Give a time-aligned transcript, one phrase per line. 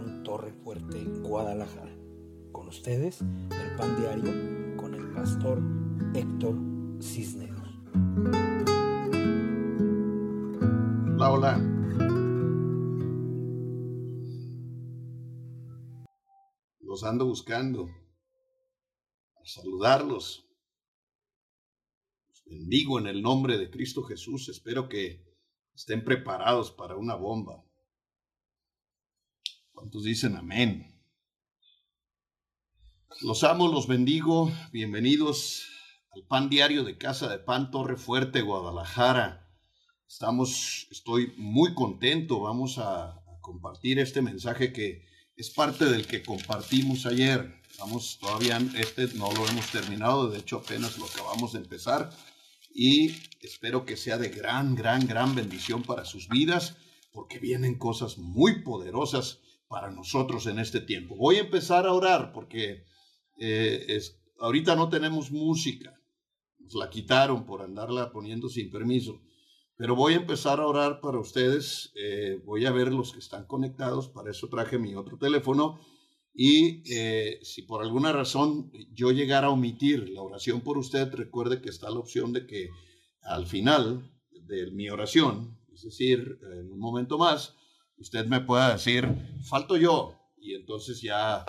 [0.00, 1.94] Torre Fuerte, Guadalajara.
[2.50, 5.60] Con ustedes, el Pan Diario con el pastor
[6.14, 6.56] Héctor
[7.02, 7.68] Cisneros.
[11.14, 11.58] Hola, hola.
[16.80, 17.90] Los ando buscando.
[19.36, 20.48] A saludarlos.
[22.30, 24.48] Los bendigo en el nombre de Cristo Jesús.
[24.48, 25.22] Espero que
[25.74, 27.62] estén preparados para una bomba.
[29.82, 30.94] ¿Cuántos dicen amén?
[33.20, 34.52] Los amo, los bendigo.
[34.70, 35.64] Bienvenidos
[36.12, 39.52] al pan diario de Casa de Pan Torre Fuerte, Guadalajara.
[40.06, 42.38] Estamos, estoy muy contento.
[42.38, 47.52] Vamos a, a compartir este mensaje que es parte del que compartimos ayer.
[47.80, 52.08] Vamos, todavía este no lo hemos terminado, de hecho apenas lo acabamos de empezar
[52.72, 56.76] y espero que sea de gran, gran, gran bendición para sus vidas
[57.12, 59.40] porque vienen cosas muy poderosas
[59.72, 61.16] para nosotros en este tiempo.
[61.16, 62.84] Voy a empezar a orar porque
[63.38, 63.98] eh,
[64.38, 65.98] ahorita no tenemos música,
[66.58, 69.22] nos la quitaron por andarla poniendo sin permiso,
[69.78, 73.46] pero voy a empezar a orar para ustedes, eh, voy a ver los que están
[73.46, 75.80] conectados, para eso traje mi otro teléfono.
[76.34, 81.62] Y eh, si por alguna razón yo llegara a omitir la oración por usted, recuerde
[81.62, 82.68] que está la opción de que
[83.22, 87.56] al final de mi oración, es decir, en un momento más,
[87.96, 89.08] usted me pueda decir,
[89.44, 91.44] falto yo, y entonces ya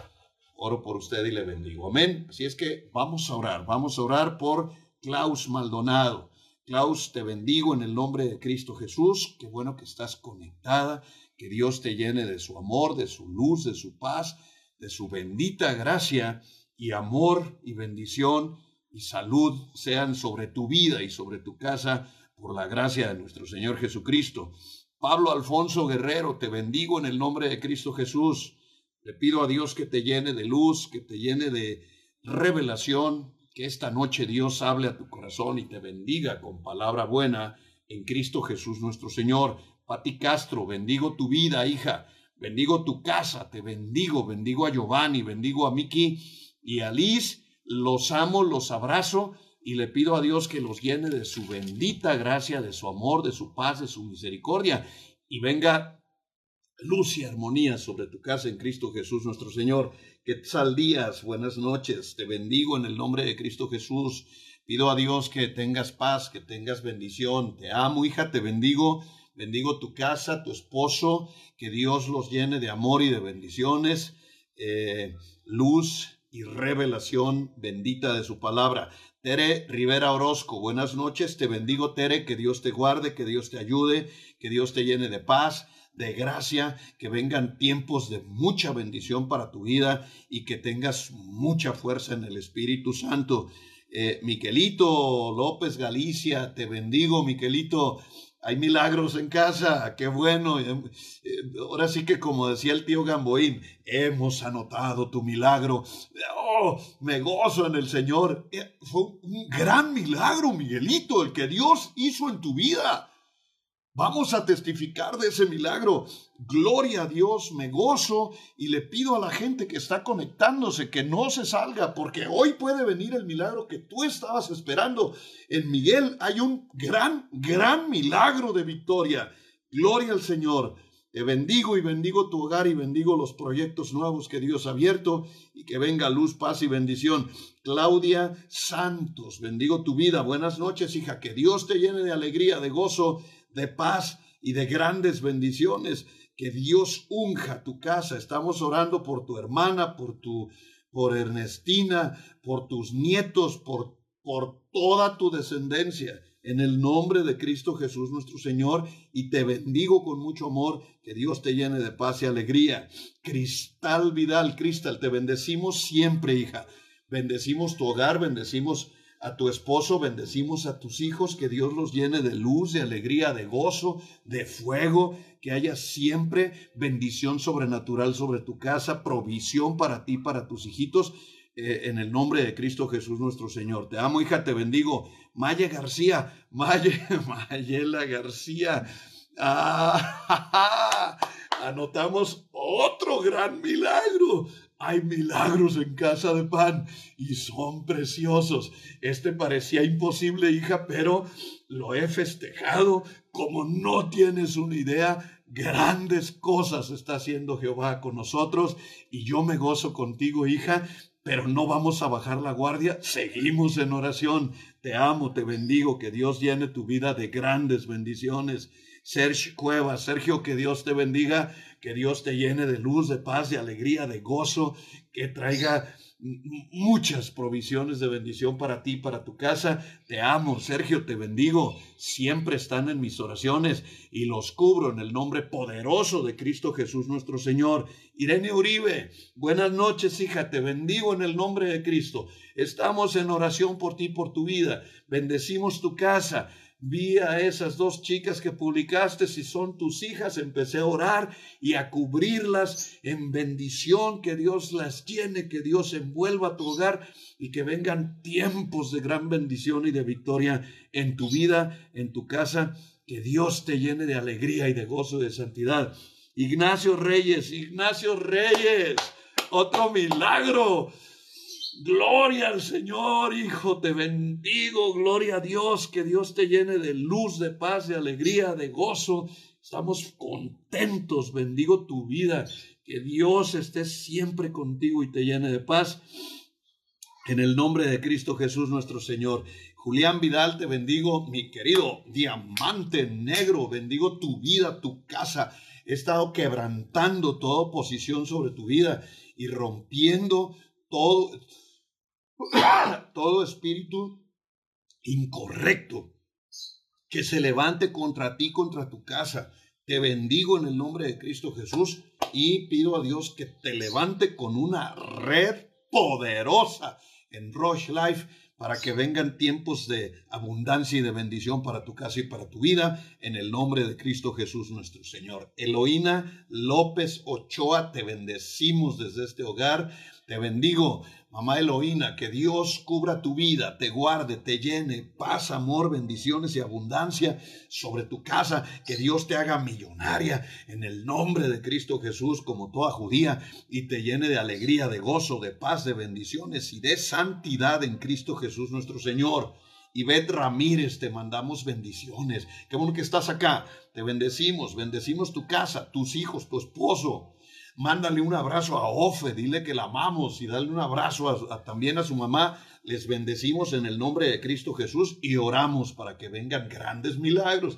[0.55, 1.89] oro por usted y le bendigo.
[1.89, 2.27] Amén.
[2.29, 6.31] Así es que vamos a orar, vamos a orar por Klaus Maldonado.
[6.65, 9.35] Klaus, te bendigo en el nombre de Cristo Jesús.
[9.37, 11.03] Qué bueno que estás conectada.
[11.37, 14.37] Que Dios te llene de su amor, de su luz, de su paz,
[14.79, 16.41] de su bendita gracia
[16.77, 18.57] y amor y bendición
[18.89, 23.45] y salud sean sobre tu vida y sobre tu casa por la gracia de nuestro
[23.45, 24.53] Señor Jesucristo.
[25.03, 28.55] Pablo Alfonso Guerrero, te bendigo en el nombre de Cristo Jesús.
[29.01, 31.85] Le pido a Dios que te llene de luz, que te llene de
[32.21, 37.57] revelación, que esta noche Dios hable a tu corazón y te bendiga con palabra buena
[37.89, 39.57] en Cristo Jesús nuestro Señor.
[39.85, 42.07] Pati Castro, bendigo tu vida, hija.
[42.37, 46.17] Bendigo tu casa, te bendigo, bendigo a Giovanni, bendigo a Miki
[46.61, 47.43] y a Liz.
[47.65, 49.33] Los amo, los abrazo
[49.65, 53.23] y le pido a Dios que los llene de su bendita gracia, de su amor,
[53.23, 54.85] de su paz, de su misericordia
[55.29, 55.99] y venga
[56.79, 59.93] luz y armonía sobre tu casa en Cristo Jesús nuestro Señor.
[60.25, 60.41] Que
[60.75, 64.25] días, buenas noches, te bendigo en el nombre de Cristo Jesús.
[64.65, 67.57] Pido a Dios que tengas paz, que tengas bendición.
[67.57, 69.03] Te amo, hija, te bendigo.
[69.35, 74.15] Bendigo tu casa, tu esposo, que Dios los llene de amor y de bendiciones,
[74.55, 78.91] eh, luz y revelación bendita de su palabra.
[79.23, 83.57] Tere Rivera Orozco, buenas noches, te bendigo Tere, que Dios te guarde, que Dios te
[83.57, 89.29] ayude, que Dios te llene de paz, de gracia, que vengan tiempos de mucha bendición
[89.29, 93.47] para tu vida y que tengas mucha fuerza en el Espíritu Santo.
[93.93, 98.01] Eh, Miquelito López Galicia, te bendigo, Miquelito.
[98.45, 100.59] Hay milagros en casa, qué bueno.
[100.59, 100.83] Eh,
[101.57, 105.85] ahora sí que como decía el tío Gamboín, hemos anotado tu milagro.
[106.35, 108.49] Oh, me gozo en el Señor.
[108.51, 113.12] Eh, fue un gran milagro, Miguelito, el que Dios hizo en tu vida.
[113.95, 116.07] Vamos a testificar de ese milagro.
[116.39, 121.03] Gloria a Dios, me gozo y le pido a la gente que está conectándose que
[121.03, 125.15] no se salga porque hoy puede venir el milagro que tú estabas esperando.
[125.47, 129.31] En Miguel hay un gran, gran milagro de victoria.
[129.71, 130.75] Gloria al Señor.
[131.11, 135.27] Te bendigo y bendigo tu hogar y bendigo los proyectos nuevos que Dios ha abierto
[135.53, 137.29] y que venga luz, paz y bendición.
[137.61, 140.23] Claudia Santos, bendigo tu vida.
[140.23, 141.19] Buenas noches, hija.
[141.19, 146.05] Que Dios te llene de alegría, de gozo de paz y de grandes bendiciones.
[146.35, 148.17] Que Dios unja tu casa.
[148.17, 150.49] Estamos orando por tu hermana, por tu,
[150.91, 156.21] por Ernestina, por tus nietos, por, por toda tu descendencia.
[156.41, 161.13] En el nombre de Cristo Jesús nuestro Señor, y te bendigo con mucho amor, que
[161.13, 162.89] Dios te llene de paz y alegría.
[163.21, 166.67] Cristal Vidal, Cristal, te bendecimos siempre, hija.
[167.09, 168.91] Bendecimos tu hogar, bendecimos
[169.23, 173.33] a tu esposo, bendecimos a tus hijos, que Dios los llene de luz, de alegría,
[173.33, 180.17] de gozo, de fuego, que haya siempre bendición sobrenatural sobre tu casa, provisión para ti,
[180.17, 181.13] para tus hijitos,
[181.55, 183.87] eh, en el nombre de Cristo Jesús nuestro Señor.
[183.87, 185.09] Te amo, hija, te bendigo.
[185.33, 186.91] Maya García, Maya,
[187.25, 188.85] Mayela García.
[189.37, 191.17] Ah,
[191.63, 194.47] anotamos otro gran milagro.
[194.79, 196.85] Hay milagros en casa de pan
[197.17, 198.71] y son preciosos.
[199.01, 201.25] Este parecía imposible, hija, pero
[201.67, 205.41] lo he festejado como no tienes una idea.
[205.47, 208.75] Grandes cosas está haciendo Jehová con nosotros
[209.11, 210.87] y yo me gozo contigo, hija,
[211.23, 212.99] pero no vamos a bajar la guardia.
[213.01, 214.53] Seguimos en oración.
[214.81, 218.71] Te amo, te bendigo, que Dios llene tu vida de grandes bendiciones.
[219.03, 223.49] Sergio Cueva, Sergio, que Dios te bendiga que Dios te llene de luz, de paz,
[223.49, 224.73] de alegría, de gozo,
[225.11, 229.85] que traiga muchas provisiones de bendición para ti, para tu casa.
[230.07, 231.77] Te amo, Sergio, te bendigo.
[231.97, 237.09] Siempre están en mis oraciones y los cubro en el nombre poderoso de Cristo Jesús
[237.09, 237.87] nuestro Señor.
[238.15, 242.29] Irene Uribe, buenas noches, hija, te bendigo en el nombre de Cristo.
[242.55, 244.85] Estamos en oración por ti, por tu vida.
[245.09, 246.49] Bendecimos tu casa
[246.85, 251.75] vi a esas dos chicas que publicaste, si son tus hijas, empecé a orar y
[251.75, 257.07] a cubrirlas en bendición, que Dios las tiene, que Dios envuelva tu hogar
[257.39, 262.27] y que vengan tiempos de gran bendición y de victoria en tu vida, en tu
[262.27, 262.75] casa,
[263.07, 265.95] que Dios te llene de alegría y de gozo y de santidad.
[266.35, 268.95] Ignacio Reyes, Ignacio Reyes,
[269.51, 270.91] otro milagro
[271.81, 277.39] Gloria al Señor, Hijo, te bendigo, gloria a Dios, que Dios te llene de luz,
[277.39, 279.27] de paz, de alegría, de gozo.
[279.61, 282.45] Estamos contentos, bendigo tu vida,
[282.83, 286.01] que Dios esté siempre contigo y te llene de paz.
[287.25, 289.43] En el nombre de Cristo Jesús nuestro Señor.
[289.75, 295.57] Julián Vidal, te bendigo, mi querido diamante negro, bendigo tu vida, tu casa.
[295.85, 299.03] He estado quebrantando toda oposición sobre tu vida
[299.35, 300.55] y rompiendo
[300.93, 301.31] todo,
[303.15, 304.23] todo espíritu
[305.01, 306.13] incorrecto
[307.09, 309.51] que se levante contra ti, contra tu casa.
[309.85, 314.35] Te bendigo en el nombre de Cristo Jesús y pido a Dios que te levante
[314.35, 316.99] con una red poderosa
[317.31, 318.27] en Rush Life
[318.63, 322.61] para que vengan tiempos de abundancia y de bendición para tu casa y para tu
[322.61, 325.53] vida, en el nombre de Cristo Jesús nuestro Señor.
[325.57, 329.91] Eloína López Ochoa, te bendecimos desde este hogar,
[330.25, 331.03] te bendigo
[331.33, 336.59] Mamá Eloína, que Dios cubra tu vida, te guarde, te llene, paz, amor, bendiciones y
[336.59, 342.43] abundancia sobre tu casa, que Dios te haga millonaria en el nombre de Cristo Jesús
[342.43, 346.81] como toda judía y te llene de alegría, de gozo, de paz, de bendiciones y
[346.81, 349.55] de santidad en Cristo Jesús nuestro Señor.
[349.91, 352.47] Y Bet Ramírez, te mandamos bendiciones.
[352.69, 353.65] Qué bueno que estás acá.
[353.95, 357.32] Te bendecimos, bendecimos tu casa, tus hijos, tu esposo,
[357.75, 362.03] mándale un abrazo a Ofe, dile que la amamos y dale un abrazo también a
[362.03, 362.63] su mamá.
[362.83, 367.77] Les bendecimos en el nombre de Cristo Jesús y oramos para que vengan grandes milagros.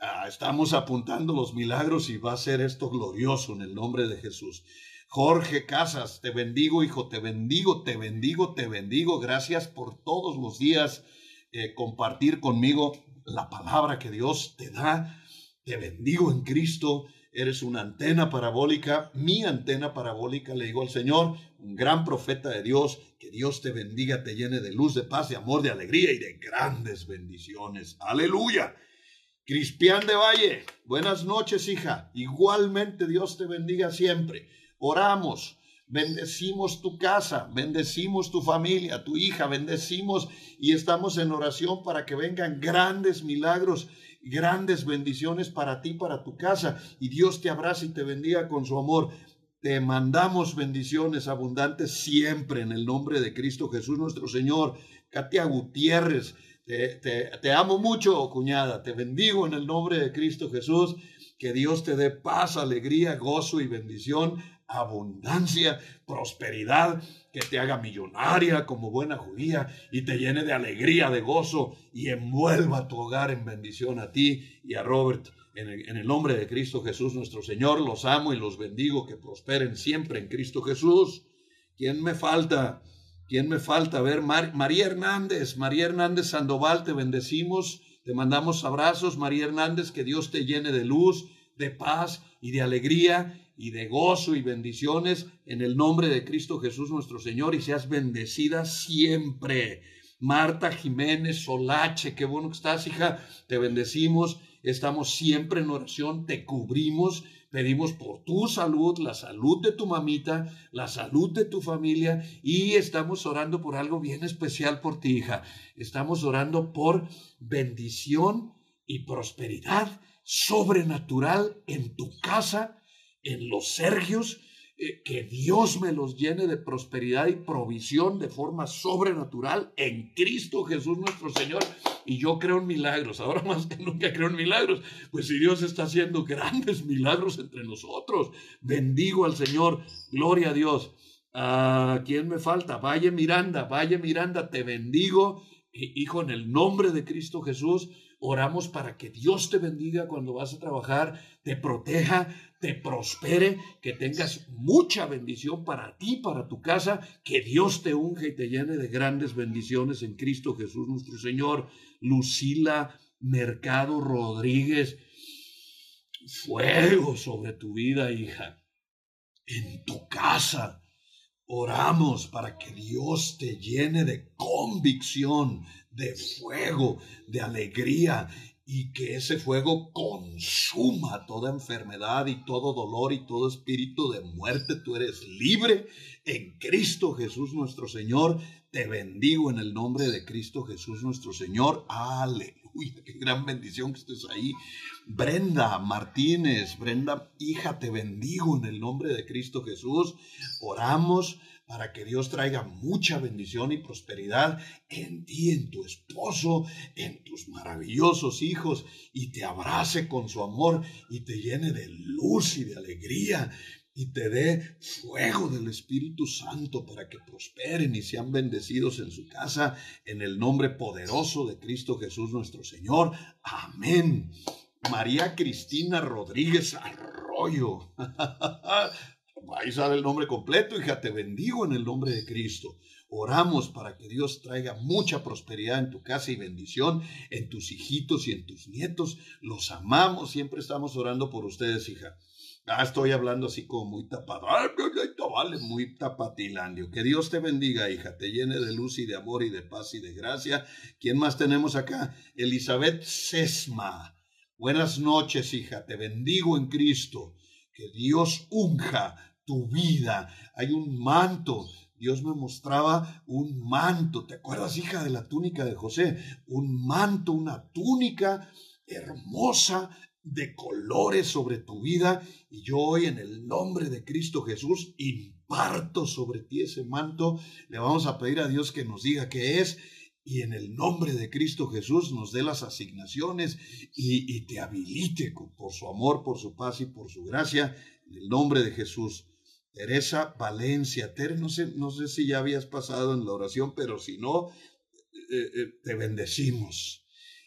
[0.00, 4.18] Ah, estamos apuntando los milagros y va a ser esto glorioso en el nombre de
[4.18, 4.62] Jesús.
[5.08, 9.20] Jorge Casas, te bendigo, hijo, te bendigo, te bendigo, te bendigo.
[9.20, 11.04] Gracias por todos los días
[11.52, 12.92] eh, compartir conmigo
[13.24, 15.22] la palabra que Dios te da.
[15.64, 21.36] Te bendigo en Cristo eres una antena parabólica, mi antena parabólica, le digo al Señor,
[21.58, 25.30] un gran profeta de Dios, que Dios te bendiga, te llene de luz, de paz,
[25.30, 27.96] de amor, de alegría y de grandes bendiciones.
[28.00, 28.74] Aleluya.
[29.44, 32.10] Cristian de Valle, buenas noches, hija.
[32.14, 34.48] Igualmente Dios te bendiga siempre.
[34.78, 35.58] Oramos.
[35.88, 42.14] Bendecimos tu casa, bendecimos tu familia, tu hija, bendecimos y estamos en oración para que
[42.14, 43.88] vengan grandes milagros
[44.22, 48.64] grandes bendiciones para ti, para tu casa, y Dios te abraza y te bendiga con
[48.64, 49.10] su amor.
[49.60, 54.74] Te mandamos bendiciones abundantes siempre en el nombre de Cristo Jesús nuestro Señor.
[55.08, 57.00] Katia Gutiérrez, te,
[57.40, 58.82] te, amo mucho, cuñada.
[58.82, 60.96] Te bendigo en el nombre de Cristo Jesús.
[61.38, 64.36] Que Dios te dé paz, alegría, gozo y bendición,
[64.72, 67.02] abundancia, prosperidad
[67.32, 72.08] que te haga millonaria como buena judía y te llene de alegría, de gozo y
[72.08, 75.28] envuelva tu hogar en bendición a ti y a Robert.
[75.54, 79.76] En el, nombre de Cristo Jesús nuestro Señor, los amo y los bendigo, que prosperen
[79.76, 81.26] siempre en Cristo Jesús.
[81.76, 82.82] ¿Quién me falta?
[83.28, 83.98] ¿Quién me falta?
[83.98, 90.04] A ver, María Hernández, María Hernández Sandoval, te bendecimos, te mandamos abrazos, María Hernández, que
[90.04, 95.28] Dios te llene de luz, de paz y de alegría y de gozo y bendiciones
[95.46, 99.82] en el nombre de Cristo Jesús nuestro Señor y seas bendecida siempre.
[100.18, 103.24] Marta Jiménez Solache, qué bueno que estás, hija.
[103.46, 104.40] Te bendecimos.
[104.64, 107.22] Estamos siempre en oración, te cubrimos.
[107.52, 112.72] Pedimos por tu salud, la salud de tu mamita, la salud de tu familia y
[112.72, 115.44] estamos orando por algo bien especial por ti, hija.
[115.76, 117.06] Estamos orando por
[117.38, 118.54] bendición
[118.88, 122.81] y prosperidad sobrenatural en tu casa
[123.22, 124.40] en los Sergios,
[124.78, 130.64] eh, que Dios me los llene de prosperidad y provisión de forma sobrenatural en Cristo
[130.64, 131.62] Jesús nuestro Señor.
[132.04, 135.62] Y yo creo en milagros, ahora más que nunca creo en milagros, pues si Dios
[135.62, 140.92] está haciendo grandes milagros entre nosotros, bendigo al Señor, gloria a Dios.
[141.34, 142.76] ¿A quién me falta?
[142.76, 147.88] Valle Miranda, Valle Miranda, te bendigo, hijo, en el nombre de Cristo Jesús.
[148.18, 152.28] Oramos para que Dios te bendiga cuando vas a trabajar, te proteja,
[152.62, 158.28] te prospere, que tengas mucha bendición para ti, para tu casa, que Dios te unge
[158.28, 161.68] y te llene de grandes bendiciones en Cristo Jesús nuestro Señor.
[162.00, 164.96] Lucila Mercado Rodríguez,
[166.44, 168.62] fuego sobre tu vida, hija,
[169.46, 170.82] en tu casa
[171.54, 178.28] Oramos para que Dios te llene de convicción, de fuego, de alegría
[178.64, 184.76] y que ese fuego consuma toda enfermedad y todo dolor y todo espíritu de muerte.
[184.84, 185.86] Tú eres libre
[186.24, 188.40] en Cristo Jesús nuestro Señor.
[188.70, 191.84] Te bendigo en el nombre de Cristo Jesús nuestro Señor.
[191.88, 194.52] Aleluya, qué gran bendición que estés ahí.
[195.06, 200.14] Brenda Martínez, Brenda, hija, te bendigo en el nombre de Cristo Jesús.
[200.60, 201.40] Oramos
[201.72, 204.60] para que Dios traiga mucha bendición y prosperidad
[204.90, 210.84] en ti, en tu esposo, en tus maravillosos hijos, y te abrace con su amor
[211.08, 213.50] y te llene de luz y de alegría
[213.94, 219.26] y te dé fuego del Espíritu Santo para que prosperen y sean bendecidos en su
[219.28, 219.74] casa,
[220.04, 223.12] en el nombre poderoso de Cristo Jesús nuestro Señor.
[223.42, 224.30] Amén.
[224.90, 227.94] María Cristina Rodríguez Arroyo.
[229.54, 232.78] Ahí sabe el nombre completo, hija, te bendigo en el nombre de Cristo.
[233.08, 238.26] Oramos para que Dios traiga mucha prosperidad en tu casa y bendición, en tus hijitos
[238.26, 239.18] y en tus nietos.
[239.42, 242.16] Los amamos, siempre estamos orando por ustedes, hija.
[242.66, 244.46] Ah, estoy hablando así como muy tapado.
[244.48, 244.68] Ay,
[245.32, 246.90] vale, muy tapatilandio.
[246.90, 249.94] Que Dios te bendiga, hija, te llene de luz y de amor y de paz
[249.94, 250.64] y de gracia.
[251.00, 252.16] ¿Quién más tenemos acá?
[252.36, 254.16] Elizabeth Sesma.
[254.56, 257.34] Buenas noches, hija, te bendigo en Cristo.
[257.74, 260.28] Que Dios unja tu vida.
[260.54, 261.66] Hay un manto.
[261.98, 264.26] Dios me mostraba un manto.
[264.26, 266.18] ¿Te acuerdas, hija, de la túnica de José?
[266.46, 268.48] Un manto, una túnica
[268.86, 269.90] hermosa
[270.22, 272.22] de colores sobre tu vida.
[272.50, 277.38] Y yo hoy en el nombre de Cristo Jesús imparto sobre ti ese manto.
[277.68, 279.78] Le vamos a pedir a Dios que nos diga qué es
[280.24, 283.58] y en el nombre de Cristo Jesús nos dé las asignaciones
[283.94, 287.74] y, te habilite por su amor, por su paz y por su gracia,
[288.06, 289.26] en el nombre de Jesús.
[289.72, 293.98] Teresa Valencia, Tere, no sé, no sé si ya habías pasado en la oración, pero
[293.98, 294.50] si no,
[295.30, 297.02] eh, eh, te bendecimos.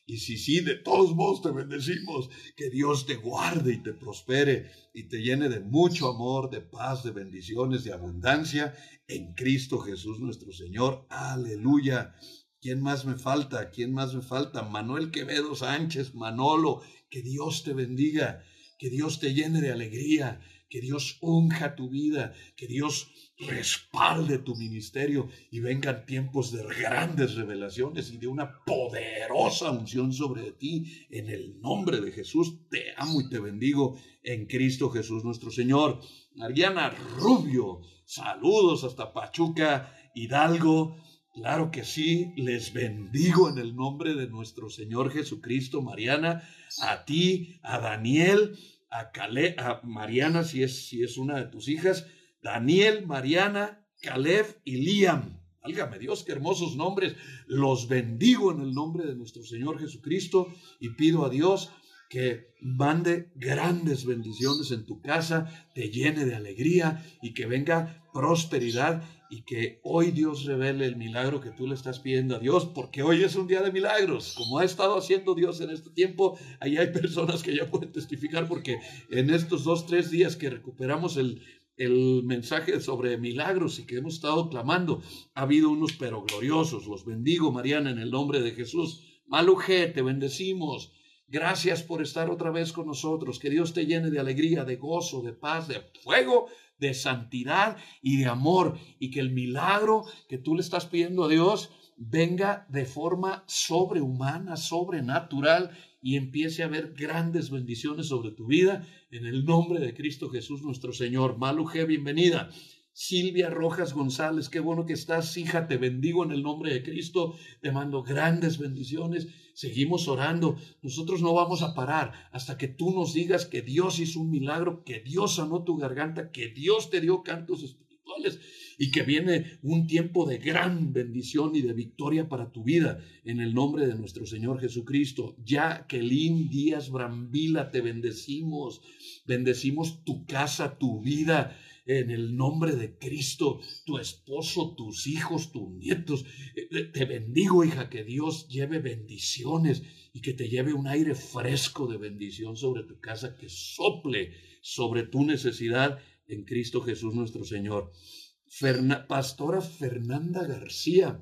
[0.08, 2.30] Y si sí, de todos modos te bendecimos.
[2.56, 7.04] Que Dios te guarde y te prospere y te llene de mucho amor, de paz,
[7.04, 8.76] de bendiciones, de abundancia
[9.08, 11.08] en Cristo Jesús nuestro Señor.
[11.10, 12.16] Aleluya.
[12.62, 13.72] ¿Quién más me falta?
[13.72, 14.64] ¿Quién más me falta?
[14.64, 18.44] Manuel Quevedo Sánchez, Manolo, que Dios te bendiga,
[18.78, 20.40] que Dios te llene de alegría,
[20.76, 27.36] que Dios unja tu vida, que Dios respalde tu ministerio y vengan tiempos de grandes
[27.36, 31.08] revelaciones y de una poderosa unción sobre ti.
[31.10, 36.02] En el nombre de Jesús te amo y te bendigo en Cristo Jesús nuestro Señor.
[36.36, 40.98] Mariana Rubio, saludos hasta Pachuca, Hidalgo.
[41.34, 46.44] Claro que sí, les bendigo en el nombre de nuestro Señor Jesucristo, Mariana,
[46.82, 48.58] a ti, a Daniel,
[49.00, 52.06] a, Mariana, si es, si es una de tus hijas,
[52.42, 55.42] Daniel, Mariana, Caleb y Liam.
[55.62, 57.16] Válgame Dios, qué hermosos nombres.
[57.48, 61.72] Los bendigo en el nombre de nuestro Señor Jesucristo y pido a Dios
[62.10, 69.04] que mande grandes bendiciones en tu casa, te llene de alegría y que venga prosperidad
[69.30, 73.04] y que hoy Dios revele el milagro que tú le estás pidiendo a Dios, porque
[73.04, 76.78] hoy es un día de milagros, como ha estado haciendo Dios en este tiempo, ahí
[76.78, 78.80] hay personas que ya pueden testificar, porque
[79.10, 81.42] en estos dos, tres días que recuperamos el,
[81.78, 85.02] el mensaje sobre milagros y que hemos estado clamando,
[85.34, 90.02] ha habido unos pero gloriosos, los bendigo Mariana en el nombre de Jesús, Maluje, te
[90.02, 90.92] bendecimos,
[91.28, 93.40] Gracias por estar otra vez con nosotros.
[93.40, 96.48] Que Dios te llene de alegría, de gozo, de paz, de fuego,
[96.80, 98.78] de santidad y de amor.
[99.00, 104.58] Y que el milagro que tú le estás pidiendo a Dios venga de forma sobrehumana,
[104.58, 108.86] sobrenatural y empiece a haber grandes bendiciones sobre tu vida.
[109.12, 111.38] En el nombre de Cristo Jesús nuestro Señor.
[111.38, 112.50] Maluje, bienvenida.
[112.98, 117.36] Silvia Rojas González, qué bueno que estás, hija, te bendigo en el nombre de Cristo,
[117.62, 123.14] te mando grandes bendiciones, seguimos orando, nosotros no vamos a parar hasta que tú nos
[123.14, 127.24] digas que Dios hizo un milagro, que Dios sanó tu garganta, que Dios te dio
[127.24, 128.40] cantos espirituales
[128.78, 133.00] y que viene un tiempo de gran bendición y de victoria para tu vida.
[133.24, 135.38] En el nombre de nuestro Señor Jesucristo.
[135.46, 138.82] Jacqueline Díaz Brambila, te bendecimos,
[139.26, 145.70] bendecimos tu casa, tu vida en el nombre de Cristo, tu esposo, tus hijos, tus
[145.70, 146.26] nietos.
[146.56, 151.88] Eh, te bendigo, hija, que Dios lleve bendiciones y que te lleve un aire fresco
[151.88, 157.92] de bendición sobre tu casa, que sople sobre tu necesidad en Cristo Jesús nuestro Señor.
[159.08, 161.22] Pastora Fernanda García,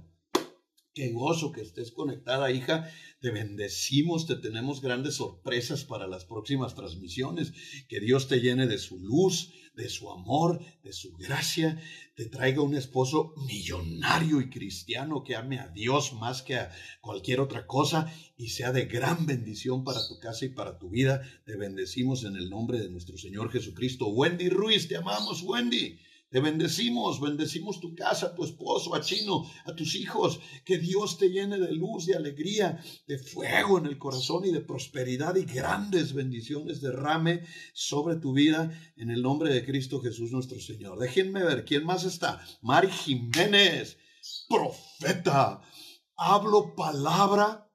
[0.94, 2.88] Qué gozo que estés conectada, hija.
[3.20, 7.52] Te bendecimos, te tenemos grandes sorpresas para las próximas transmisiones.
[7.90, 11.82] Que Dios te llene de su luz, de su amor, de su gracia.
[12.16, 16.72] Te traiga un esposo millonario y cristiano que ame a Dios más que a
[17.02, 21.24] cualquier otra cosa y sea de gran bendición para tu casa y para tu vida.
[21.44, 24.10] Te bendecimos en el nombre de nuestro Señor Jesucristo.
[24.10, 25.98] Wendy Ruiz, te amamos, Wendy.
[26.34, 30.40] Te bendecimos, bendecimos tu casa, tu esposo, a Chino, a tus hijos.
[30.66, 34.62] Que Dios te llene de luz, de alegría, de fuego en el corazón y de
[34.62, 37.44] prosperidad y grandes bendiciones derrame
[37.76, 40.98] sobre tu vida en el nombre de Cristo Jesús nuestro Señor.
[40.98, 42.44] Déjenme ver, ¿quién más está?
[42.64, 44.00] Mari Jiménez,
[44.50, 45.62] profeta.
[46.16, 47.72] Hablo palabra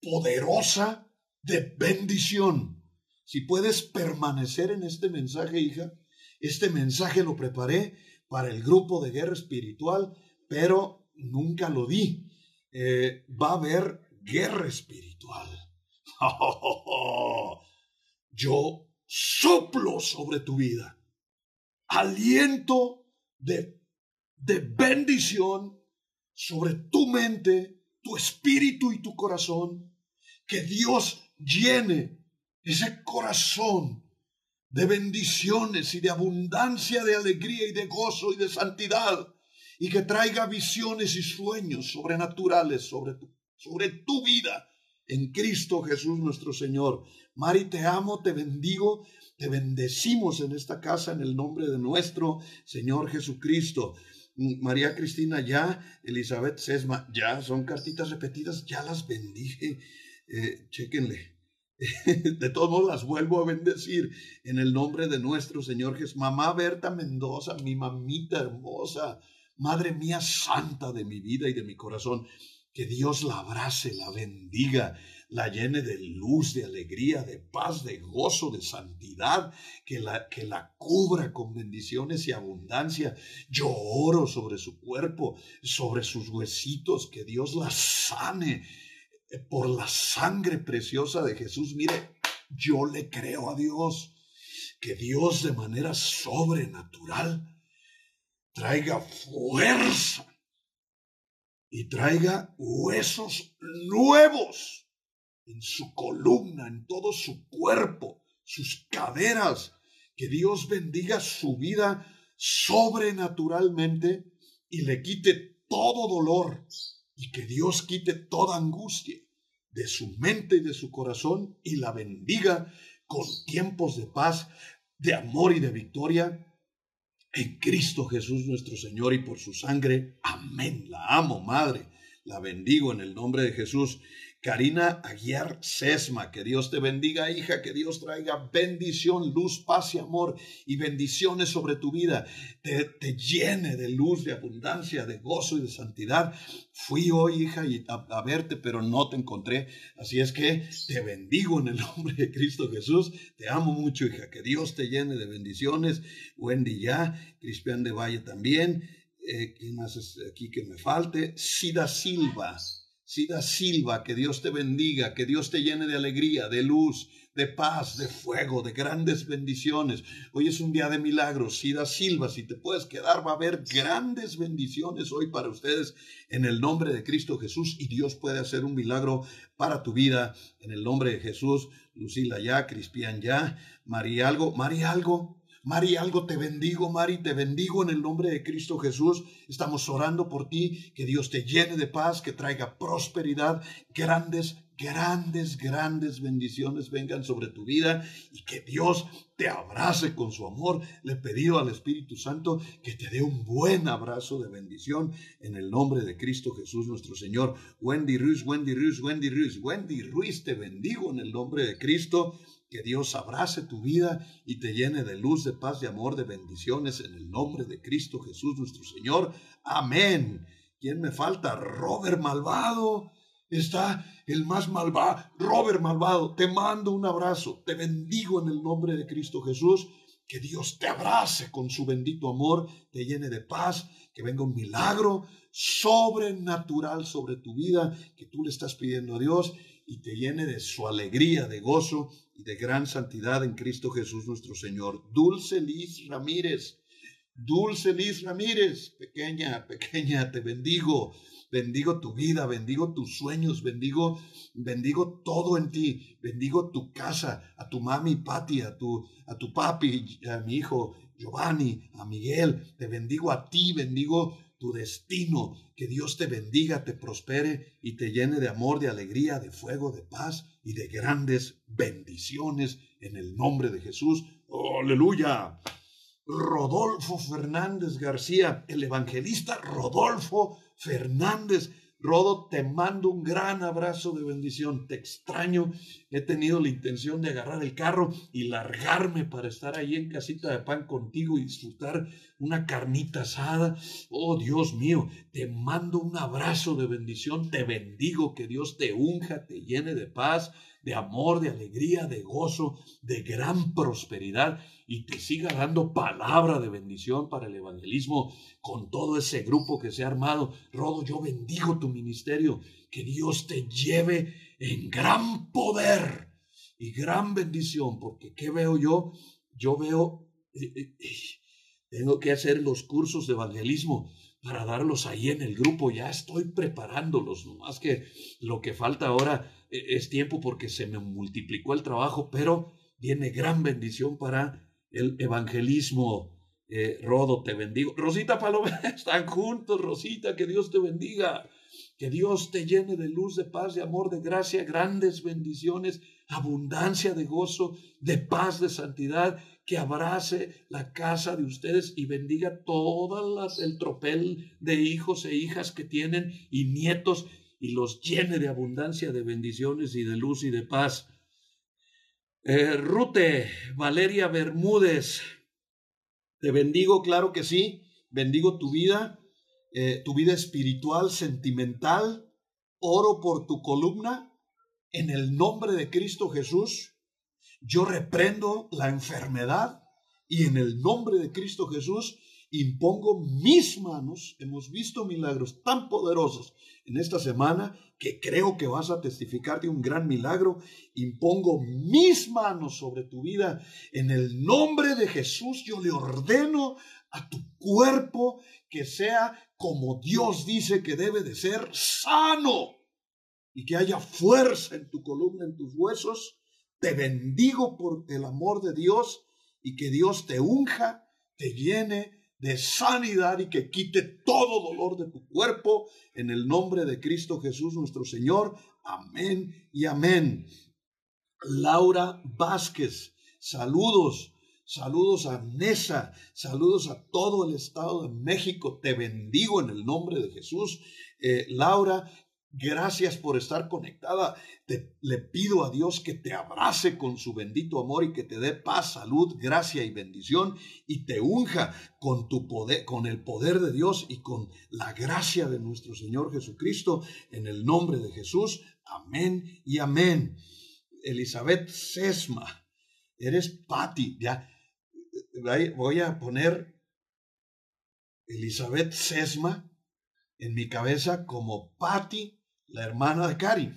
[0.00, 1.06] poderosa
[1.42, 2.82] de bendición.
[3.26, 5.92] Si puedes permanecer en este mensaje, hija,
[6.40, 7.96] este mensaje lo preparé
[8.28, 10.16] para el grupo de guerra espiritual,
[10.48, 12.26] pero nunca lo di.
[12.72, 15.48] Eh, va a haber guerra espiritual.
[18.32, 20.98] Yo soplo sobre tu vida.
[21.88, 23.04] Aliento
[23.38, 23.80] de,
[24.36, 25.78] de bendición
[26.32, 29.92] sobre tu mente, tu espíritu y tu corazón.
[30.46, 32.24] Que Dios llene
[32.62, 34.04] ese corazón
[34.70, 39.34] de bendiciones y de abundancia de alegría y de gozo y de santidad,
[39.78, 44.68] y que traiga visiones y sueños sobrenaturales sobre tu, sobre tu vida
[45.06, 47.04] en Cristo Jesús nuestro Señor.
[47.34, 52.38] Mari, te amo, te bendigo, te bendecimos en esta casa en el nombre de nuestro
[52.64, 53.94] Señor Jesucristo.
[54.36, 59.80] María Cristina ya, Elizabeth Sesma ya, son cartitas repetidas, ya las bendije.
[60.28, 61.39] Eh, chéquenle.
[62.04, 64.10] De todos modos las vuelvo a bendecir
[64.44, 66.16] en el nombre de nuestro Señor Jesús.
[66.16, 69.18] Mamá Berta Mendoza, mi mamita hermosa,
[69.56, 72.26] Madre mía santa de mi vida y de mi corazón.
[72.72, 74.96] Que Dios la abrace, la bendiga,
[75.28, 79.52] la llene de luz, de alegría, de paz, de gozo, de santidad,
[79.84, 83.14] que la, que la cubra con bendiciones y abundancia.
[83.50, 88.62] Yo oro sobre su cuerpo, sobre sus huesitos, que Dios la sane
[89.48, 91.74] por la sangre preciosa de Jesús.
[91.74, 92.16] Mire,
[92.48, 94.14] yo le creo a Dios
[94.80, 97.46] que Dios de manera sobrenatural
[98.52, 100.26] traiga fuerza
[101.70, 104.88] y traiga huesos nuevos
[105.46, 109.74] en su columna, en todo su cuerpo, sus caderas.
[110.16, 114.24] Que Dios bendiga su vida sobrenaturalmente
[114.68, 116.66] y le quite todo dolor
[117.20, 119.18] y que Dios quite toda angustia
[119.72, 122.72] de su mente y de su corazón y la bendiga
[123.06, 124.48] con tiempos de paz,
[124.96, 126.46] de amor y de victoria
[127.32, 130.18] en Cristo Jesús nuestro Señor y por su sangre.
[130.22, 130.86] Amén.
[130.88, 131.88] La amo, Madre.
[132.24, 134.00] La bendigo en el nombre de Jesús.
[134.42, 139.98] Karina Aguiar Sesma, que Dios te bendiga, hija, que Dios traiga bendición, luz, paz y
[139.98, 142.26] amor y bendiciones sobre tu vida,
[142.62, 146.34] te, te llene de luz, de abundancia, de gozo y de santidad.
[146.72, 151.68] Fui hoy, hija, a, verte, pero no te encontré, así es que te bendigo en
[151.68, 153.12] el nombre de Cristo Jesús.
[153.36, 156.00] Te amo mucho, hija, que Dios te llene de bendiciones.
[156.38, 158.88] Wendy ya, Cristian de Valle también.
[159.28, 161.34] Eh, ¿Quién más es aquí que me falte?
[161.36, 162.56] Sida Silva.
[163.12, 167.48] Sida Silva, que Dios te bendiga, que Dios te llene de alegría, de luz, de
[167.48, 170.04] paz, de fuego, de grandes bendiciones.
[170.32, 171.58] Hoy es un día de milagros.
[171.58, 175.96] Sida Silva, si te puedes quedar, va a haber grandes bendiciones hoy para ustedes
[176.28, 180.36] en el nombre de Cristo Jesús y Dios puede hacer un milagro para tu vida
[180.60, 181.68] en el nombre de Jesús.
[181.94, 187.82] Lucila ya, Cristian ya, María algo, María algo, Mari, algo te bendigo, Mari, te bendigo
[187.82, 189.24] en el nombre de Cristo Jesús.
[189.46, 193.62] Estamos orando por ti, que Dios te llene de paz, que traiga prosperidad,
[193.94, 200.46] grandes, grandes, grandes bendiciones vengan sobre tu vida y que Dios te abrace con su
[200.46, 200.80] amor.
[201.02, 205.56] Le he pedido al Espíritu Santo que te dé un buen abrazo de bendición en
[205.56, 207.56] el nombre de Cristo Jesús nuestro Señor.
[207.82, 212.38] Wendy Ruiz, Wendy Ruiz, Wendy Ruiz, Wendy Ruiz, te bendigo en el nombre de Cristo.
[212.70, 216.22] Que Dios abrace tu vida y te llene de luz, de paz, de amor, de
[216.22, 219.34] bendiciones en el nombre de Cristo Jesús nuestro Señor.
[219.64, 220.46] Amén.
[220.78, 221.56] ¿Quién me falta?
[221.56, 223.10] Robert Malvado.
[223.48, 225.24] Está el más malvado.
[225.36, 227.60] Robert Malvado, te mando un abrazo.
[227.66, 229.88] Te bendigo en el nombre de Cristo Jesús.
[230.28, 234.54] Que Dios te abrace con su bendito amor, te llene de paz, que venga un
[234.54, 239.54] milagro sobrenatural sobre tu vida que tú le estás pidiendo a Dios
[239.90, 244.24] y te llene de su alegría, de gozo y de gran santidad en Cristo Jesús
[244.24, 245.02] nuestro Señor.
[245.12, 246.78] Dulce Liz Ramírez,
[247.34, 251.12] Dulce Liz Ramírez, pequeña, pequeña, te bendigo.
[251.50, 254.22] Bendigo tu vida, bendigo tus sueños, bendigo,
[254.54, 256.16] bendigo todo en ti.
[256.22, 260.94] Bendigo tu casa, a tu mami Patti, a tu, a tu papi, a mi hijo
[261.18, 262.76] Giovanni, a Miguel.
[262.78, 265.56] Te bendigo a ti, bendigo tu destino.
[265.74, 269.90] Que Dios te bendiga, te prospere y te llene de amor, de alegría, de fuego,
[269.90, 274.22] de paz y de grandes bendiciones en el nombre de Jesús.
[274.80, 275.58] Aleluya.
[276.26, 281.70] Rodolfo Fernández García, el evangelista Rodolfo Fernández.
[282.02, 284.86] Rodo, te mando un gran abrazo de bendición.
[284.86, 285.72] Te extraño.
[286.10, 290.50] He tenido la intención de agarrar el carro y largarme para estar ahí en casita
[290.50, 292.08] de pan contigo y disfrutar
[292.38, 293.76] una carnita asada.
[294.08, 297.50] Oh Dios mío, te mando un abrazo de bendición.
[297.50, 302.22] Te bendigo, que Dios te unja, te llene de paz, de amor, de alegría, de
[302.22, 308.90] gozo, de gran prosperidad y te siga dando palabra de bendición para el evangelismo con
[308.90, 310.52] todo ese grupo que se ha armado.
[310.72, 316.32] Rodo, yo bendigo tu ministerio, que Dios te lleve en gran poder
[316.78, 319.12] y gran bendición, porque ¿qué veo yo?
[319.54, 320.96] Yo veo, eh, eh,
[321.90, 324.10] tengo que hacer los cursos de evangelismo
[324.42, 325.90] para darlos ahí en el grupo.
[325.90, 328.06] Ya estoy preparándolos, más que
[328.40, 333.30] lo que falta ahora eh, es tiempo porque se me multiplicó el trabajo, pero viene
[333.30, 336.38] gran bendición para el evangelismo.
[336.68, 337.94] Eh, Rodo, te bendigo.
[337.96, 341.48] Rosita Paloma, están juntos, Rosita, que Dios te bendiga.
[341.98, 347.14] Que Dios te llene de luz, de paz, de amor, de gracia, grandes bendiciones, abundancia
[347.14, 349.38] de gozo, de paz, de santidad,
[349.70, 355.70] que abrace la casa de ustedes y bendiga todas el tropel de hijos e hijas
[355.70, 357.26] que tienen y nietos
[357.60, 361.06] y los llene de abundancia de bendiciones y de luz y de paz.
[362.42, 365.20] Eh, Rute, Valeria Bermúdez,
[366.40, 369.20] te bendigo, claro que sí, bendigo tu vida,
[369.72, 372.28] eh, tu vida espiritual, sentimental,
[372.80, 374.36] oro por tu columna,
[374.90, 376.96] en el nombre de Cristo Jesús,
[377.60, 379.82] yo reprendo la enfermedad
[380.28, 382.18] y en el nombre de Cristo Jesús
[382.50, 388.90] impongo mis manos, hemos visto milagros tan poderosos en esta semana que creo que vas
[388.90, 390.58] a testificar de un gran milagro.
[390.94, 393.64] Impongo mis manos sobre tu vida.
[393.92, 396.76] En el nombre de Jesús yo le ordeno
[397.10, 402.78] a tu cuerpo que sea como Dios dice que debe de ser sano
[403.52, 406.39] y que haya fuerza en tu columna, en tus huesos.
[406.80, 409.26] Te bendigo por el amor de Dios
[409.62, 411.04] y que Dios te unja,
[411.36, 416.86] te llene de sanidad y que quite todo dolor de tu cuerpo en el nombre
[416.86, 418.56] de Cristo Jesús nuestro Señor.
[418.82, 420.46] Amén y amén.
[421.42, 424.34] Laura Vázquez, saludos.
[424.64, 428.78] Saludos a Nesa, saludos a todo el Estado de México.
[428.80, 430.80] Te bendigo en el nombre de Jesús.
[431.20, 432.08] Eh, Laura,
[432.52, 434.34] Gracias por estar conectada.
[434.66, 438.40] Te, le pido a Dios que te abrace con su bendito amor y que te
[438.40, 443.60] dé paz, salud, gracia y bendición y te unja con tu poder, con el poder
[443.60, 448.62] de Dios y con la gracia de nuestro Señor Jesucristo en el nombre de Jesús.
[448.84, 450.36] Amén y amén.
[451.04, 452.66] Elizabeth Sesma,
[453.16, 454.48] eres Patti, ya
[455.76, 456.76] voy a poner
[458.26, 459.70] Elizabeth Sesma
[460.38, 462.39] en mi cabeza como Patti
[462.72, 463.72] la hermana de Cari.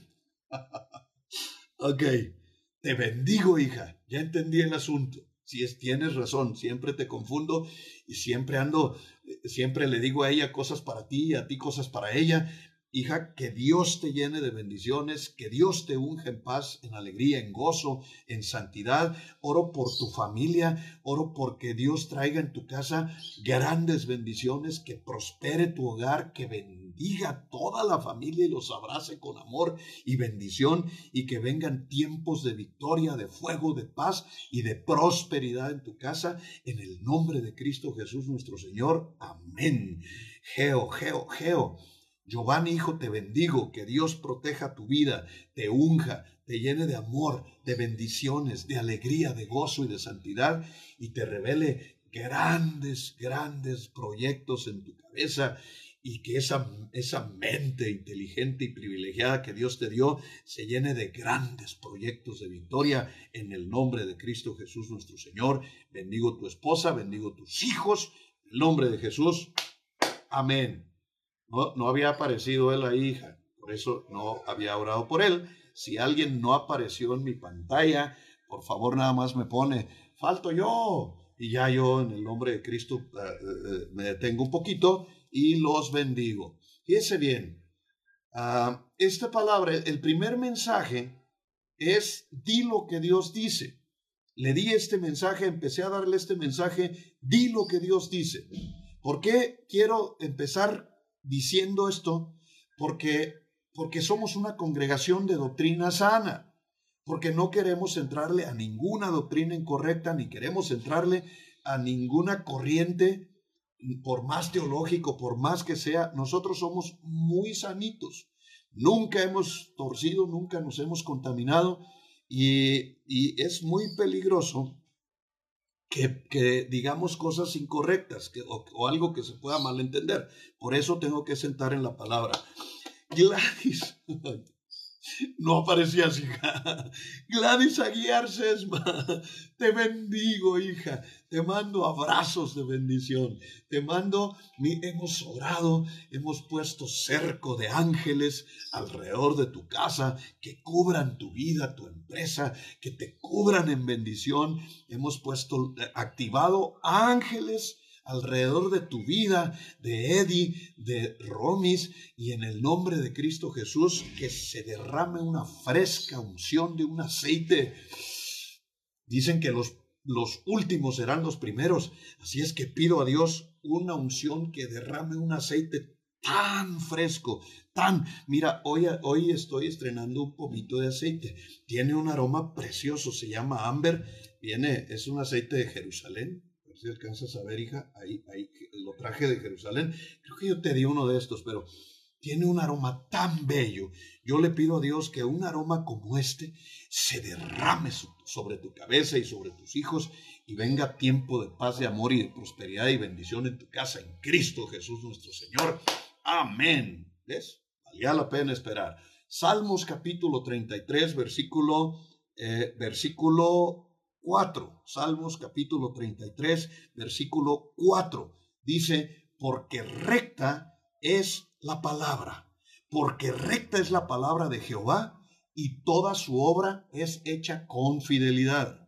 [1.78, 2.04] ok,
[2.82, 4.00] te bendigo, hija.
[4.08, 5.20] Ya entendí el asunto.
[5.46, 7.68] Si es, tienes razón, siempre te confundo
[8.08, 8.98] y siempre ando,
[9.44, 12.50] siempre le digo a ella cosas para ti y a ti cosas para ella.
[12.96, 17.40] Hija, que Dios te llene de bendiciones, que Dios te unja en paz, en alegría,
[17.40, 19.18] en gozo, en santidad.
[19.42, 25.68] Oro por tu familia, oro porque Dios traiga en tu casa grandes bendiciones, que prospere
[25.68, 30.16] tu hogar, que bendiga bendiga a toda la familia y los abrace con amor y
[30.16, 35.84] bendición y que vengan tiempos de victoria, de fuego, de paz y de prosperidad en
[35.84, 36.38] tu casa.
[36.66, 39.16] En el nombre de Cristo Jesús nuestro Señor.
[39.20, 40.02] Amén.
[40.56, 41.78] Geo, Geo, Geo.
[42.26, 47.44] Giovanni, hijo, te bendigo, que Dios proteja tu vida, te unja, te llene de amor,
[47.66, 50.66] de bendiciones, de alegría, de gozo y de santidad,
[50.98, 55.58] y te revele grandes, grandes proyectos en tu cabeza
[56.06, 61.08] y que esa, esa mente inteligente y privilegiada que Dios te dio se llene de
[61.08, 65.62] grandes proyectos de victoria en el nombre de Cristo Jesús nuestro Señor.
[65.92, 68.12] Bendigo tu esposa, bendigo tus hijos,
[68.46, 69.54] en el nombre de Jesús.
[70.30, 70.92] Amén.
[71.48, 75.48] No, no había aparecido él ahí, hija, por eso no había orado por él.
[75.74, 78.18] Si alguien no apareció en mi pantalla,
[78.50, 79.88] por favor nada más me pone,
[80.18, 84.52] falto yo, y ya yo en el nombre de Cristo eh, eh, me detengo un
[84.52, 86.58] poquito y los bendigo.
[86.86, 87.62] Fíjense bien,
[88.34, 91.20] ah, esta palabra, el primer mensaje
[91.78, 93.82] es di lo que Dios dice.
[94.36, 98.48] Le di este mensaje, empecé a darle este mensaje, di lo que Dios dice.
[99.02, 100.90] ¿Por qué quiero empezar
[101.22, 102.34] diciendo esto?
[102.78, 103.34] Porque,
[103.74, 106.54] porque somos una congregación de doctrina sana
[107.06, 111.26] porque no queremos entrarle a ninguna doctrina incorrecta, ni queremos entrarle
[111.64, 113.30] a ninguna corriente,
[114.04, 118.30] por más teológico, por más que sea, nosotros somos muy sanitos.
[118.72, 121.80] Nunca hemos torcido, nunca nos hemos contaminado
[122.28, 123.00] y,
[123.42, 124.80] es muy peligroso
[125.90, 130.28] que, digamos cosas incorrectas o, o, algo que se pueda malentender.
[130.58, 132.34] Por eso tengo que sentar en la palabra.
[133.10, 134.02] Gladys,
[135.38, 136.92] no aparecías, hija.
[137.28, 138.84] Gladys Aguiar Sesma,
[139.58, 141.02] te bendigo, hija.
[141.30, 143.40] Te mando abrazos de bendición.
[143.70, 144.38] Te mando,
[144.82, 151.76] hemos orado, hemos puesto cerco de ángeles alrededor de tu casa que cubran tu vida,
[151.76, 154.60] tu empresa, que te cubran en bendición.
[154.88, 162.44] Hemos puesto, eh, activado ángeles alrededor de tu vida, de Eddie, de Romis, y en
[162.44, 167.74] el nombre de Cristo Jesús, que se derrame una fresca unción de un aceite.
[169.06, 173.96] Dicen que los, los últimos serán los primeros, así es que pido a Dios una
[173.96, 180.78] unción que derrame un aceite tan fresco, tan, mira, hoy, hoy estoy estrenando un pomito
[180.80, 181.36] de aceite,
[181.66, 184.06] tiene un aroma precioso, se llama Amber,
[184.42, 186.53] viene, es un aceite de Jerusalén,
[186.84, 188.50] si alcanzas a ver, hija, ahí, ahí
[188.84, 189.96] lo traje de Jerusalén.
[190.22, 191.66] Creo que yo te di uno de estos, pero
[192.20, 193.90] tiene un aroma tan bello.
[194.26, 196.54] Yo le pido a Dios que un aroma como este
[196.90, 197.90] se derrame
[198.26, 200.12] sobre tu cabeza y sobre tus hijos
[200.46, 204.02] y venga tiempo de paz, de amor y de prosperidad y bendición en tu casa,
[204.02, 205.80] en Cristo Jesús nuestro Señor.
[206.26, 207.14] Amén.
[207.26, 207.62] ¿Ves?
[207.86, 208.98] Valía la pena esperar.
[209.28, 212.02] Salmos capítulo 33, versículo,
[212.36, 213.93] eh, versículo
[214.24, 218.34] 4, Salmos capítulo 33, versículo 4.
[218.64, 222.50] Dice, porque recta es la palabra,
[222.90, 225.20] porque recta es la palabra de Jehová
[225.54, 228.88] y toda su obra es hecha con fidelidad.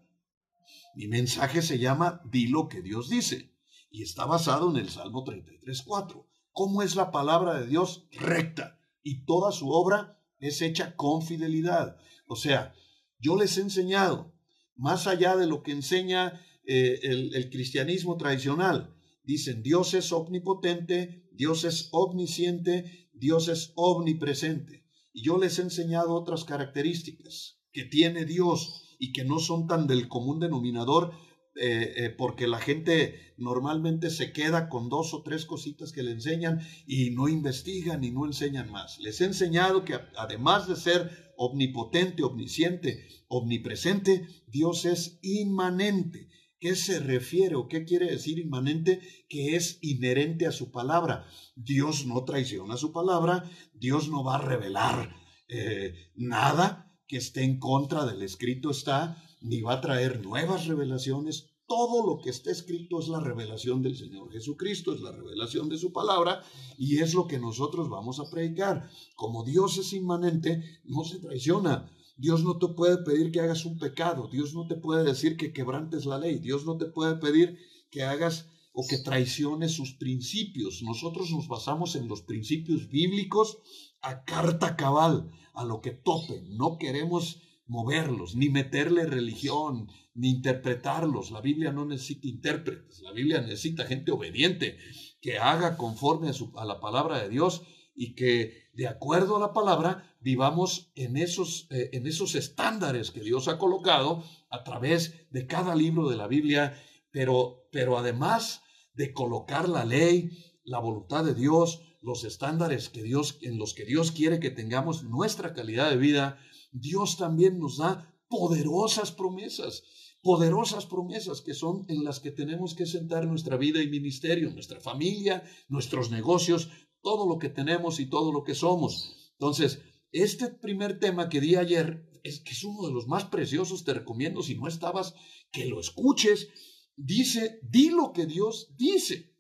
[0.96, 3.54] Mi mensaje se llama Di lo que Dios dice
[3.92, 6.28] y está basado en el Salmo 33, 4.
[6.54, 8.08] ¿Cómo es la palabra de Dios?
[8.14, 11.98] Recta y toda su obra es hecha con fidelidad.
[12.28, 12.74] O sea,
[13.20, 14.35] yo les he enseñado
[14.76, 18.96] más allá de lo que enseña eh, el, cristianismo tradicional.
[19.24, 24.86] Dicen, Dios es omnipotente, Dios es omnisciente, Dios es omnipresente.
[25.14, 29.88] Y yo les he enseñado otras características que tiene Dios y que no son tan
[29.88, 31.14] del común denominador,
[31.56, 36.12] eh, eh, porque la gente normalmente se queda con dos o tres cositas que le
[36.12, 39.00] enseñan y no investigan y no enseñan más.
[39.00, 46.30] Les he enseñado que además de ser omnipotente, omnisciente, omnipresente, Dios es inmanente.
[46.60, 49.00] ¿Qué se refiere o qué quiere decir inmanente?
[49.30, 51.26] Que es inherente a su palabra.
[51.56, 55.16] Dios no traiciona su palabra, Dios no va a revelar
[55.48, 61.52] eh, nada que esté en contra del escrito está, ni va a traer nuevas revelaciones.
[61.68, 65.78] Todo lo que está escrito es la revelación del Señor Jesucristo, es la revelación de
[65.78, 66.44] su palabra
[66.78, 68.90] y es lo que nosotros vamos a predicar.
[69.16, 71.90] Como Dios es inmanente, no se traiciona.
[72.18, 75.52] Dios no te puede pedir que hagas un pecado, Dios no te puede decir que
[75.52, 77.60] quebrantes la ley, Dios no te puede pedir
[77.92, 80.82] que hagas o que traiciones sus principios.
[80.82, 83.58] Nosotros nos basamos en los principios bíblicos
[84.02, 86.42] a carta cabal, a lo que tope.
[86.48, 91.32] No queremos moverlos, ni meterle religión, ni interpretarlos.
[91.32, 94.78] La Biblia no necesita intérpretes, la Biblia necesita gente obediente
[95.22, 97.64] que haga conforme a, la palabra de Dios
[97.96, 103.22] y que de acuerdo a la palabra vivamos en esos, eh, en esos estándares que
[103.22, 106.80] Dios ha colocado a través de cada libro de la Biblia,
[107.12, 108.62] pero, pero además
[108.94, 110.32] de colocar la ley,
[110.64, 115.04] la voluntad de Dios, los estándares que Dios, en los que Dios quiere que tengamos
[115.04, 116.38] nuestra calidad de vida,
[116.80, 119.84] Dios también nos da poderosas promesas,
[120.22, 124.82] poderosas promesas que son en las que tenemos que sentar nuestra vida y ministerio, nuestra
[124.82, 126.70] familia, nuestros negocios,
[127.02, 129.32] todo lo que tenemos y todo lo que somos.
[129.34, 129.80] Entonces,
[130.12, 133.94] este primer tema que di ayer es que es uno de los más preciosos, te
[133.94, 135.14] recomiendo si no estabas
[135.52, 136.50] que lo escuches.
[136.98, 139.34] Dice, di lo que Dios dice.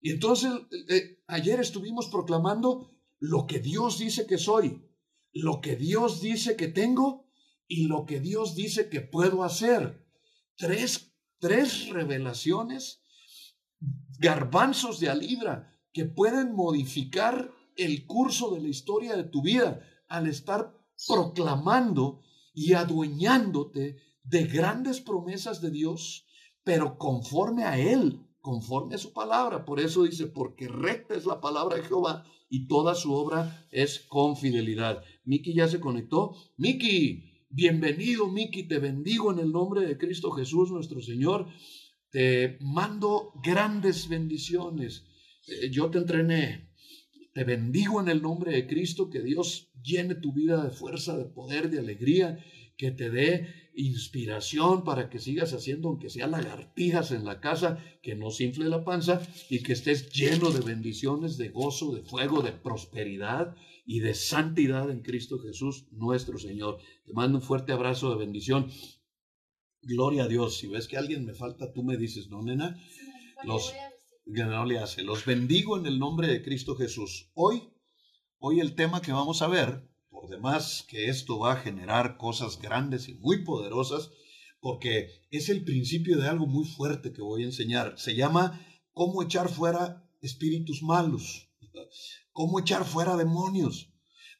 [0.00, 0.50] Y entonces
[0.88, 4.89] eh, ayer estuvimos proclamando lo que Dios dice que soy,
[5.32, 7.26] lo que Dios dice que tengo
[7.66, 10.06] y lo que Dios dice que puedo hacer.
[10.56, 13.02] Tres, tres revelaciones,
[14.18, 19.80] garbanzos de a libra, que pueden modificar el curso de la historia de tu vida
[20.08, 22.20] al estar proclamando
[22.52, 26.26] y adueñándote de grandes promesas de Dios,
[26.62, 29.64] pero conforme a Él, conforme a su palabra.
[29.64, 34.00] Por eso dice, porque recta es la palabra de Jehová y toda su obra es
[34.00, 35.02] con fidelidad.
[35.30, 36.34] Miki ya se conectó.
[36.56, 41.46] Miki, bienvenido, Miki, te bendigo en el nombre de Cristo Jesús, nuestro Señor.
[42.10, 45.04] Te mando grandes bendiciones.
[45.46, 46.72] Eh, yo te entrené.
[47.32, 51.26] Te bendigo en el nombre de Cristo, que Dios llene tu vida de fuerza, de
[51.26, 52.44] poder, de alegría,
[52.76, 58.16] que te dé inspiración para que sigas haciendo, aunque sea lagartijas en la casa, que
[58.16, 62.42] no se infle la panza y que estés lleno de bendiciones, de gozo, de fuego,
[62.42, 63.54] de prosperidad
[63.90, 66.78] y de santidad en Cristo Jesús, nuestro Señor.
[67.04, 68.70] Te mando un fuerte abrazo de bendición.
[69.82, 70.58] Gloria a Dios.
[70.58, 72.80] Si ves que alguien me falta, tú me dices, ¿no, nena?
[73.42, 73.74] Los,
[74.26, 75.02] no le hace.
[75.02, 77.32] Los bendigo en el nombre de Cristo Jesús.
[77.34, 77.64] Hoy,
[78.38, 82.62] hoy el tema que vamos a ver por demás que esto va a generar cosas
[82.62, 84.12] grandes y muy poderosas,
[84.60, 87.98] porque es el principio de algo muy fuerte que voy a enseñar.
[87.98, 91.50] Se llama cómo echar fuera espíritus malos,
[92.32, 93.92] cómo echar fuera demonios.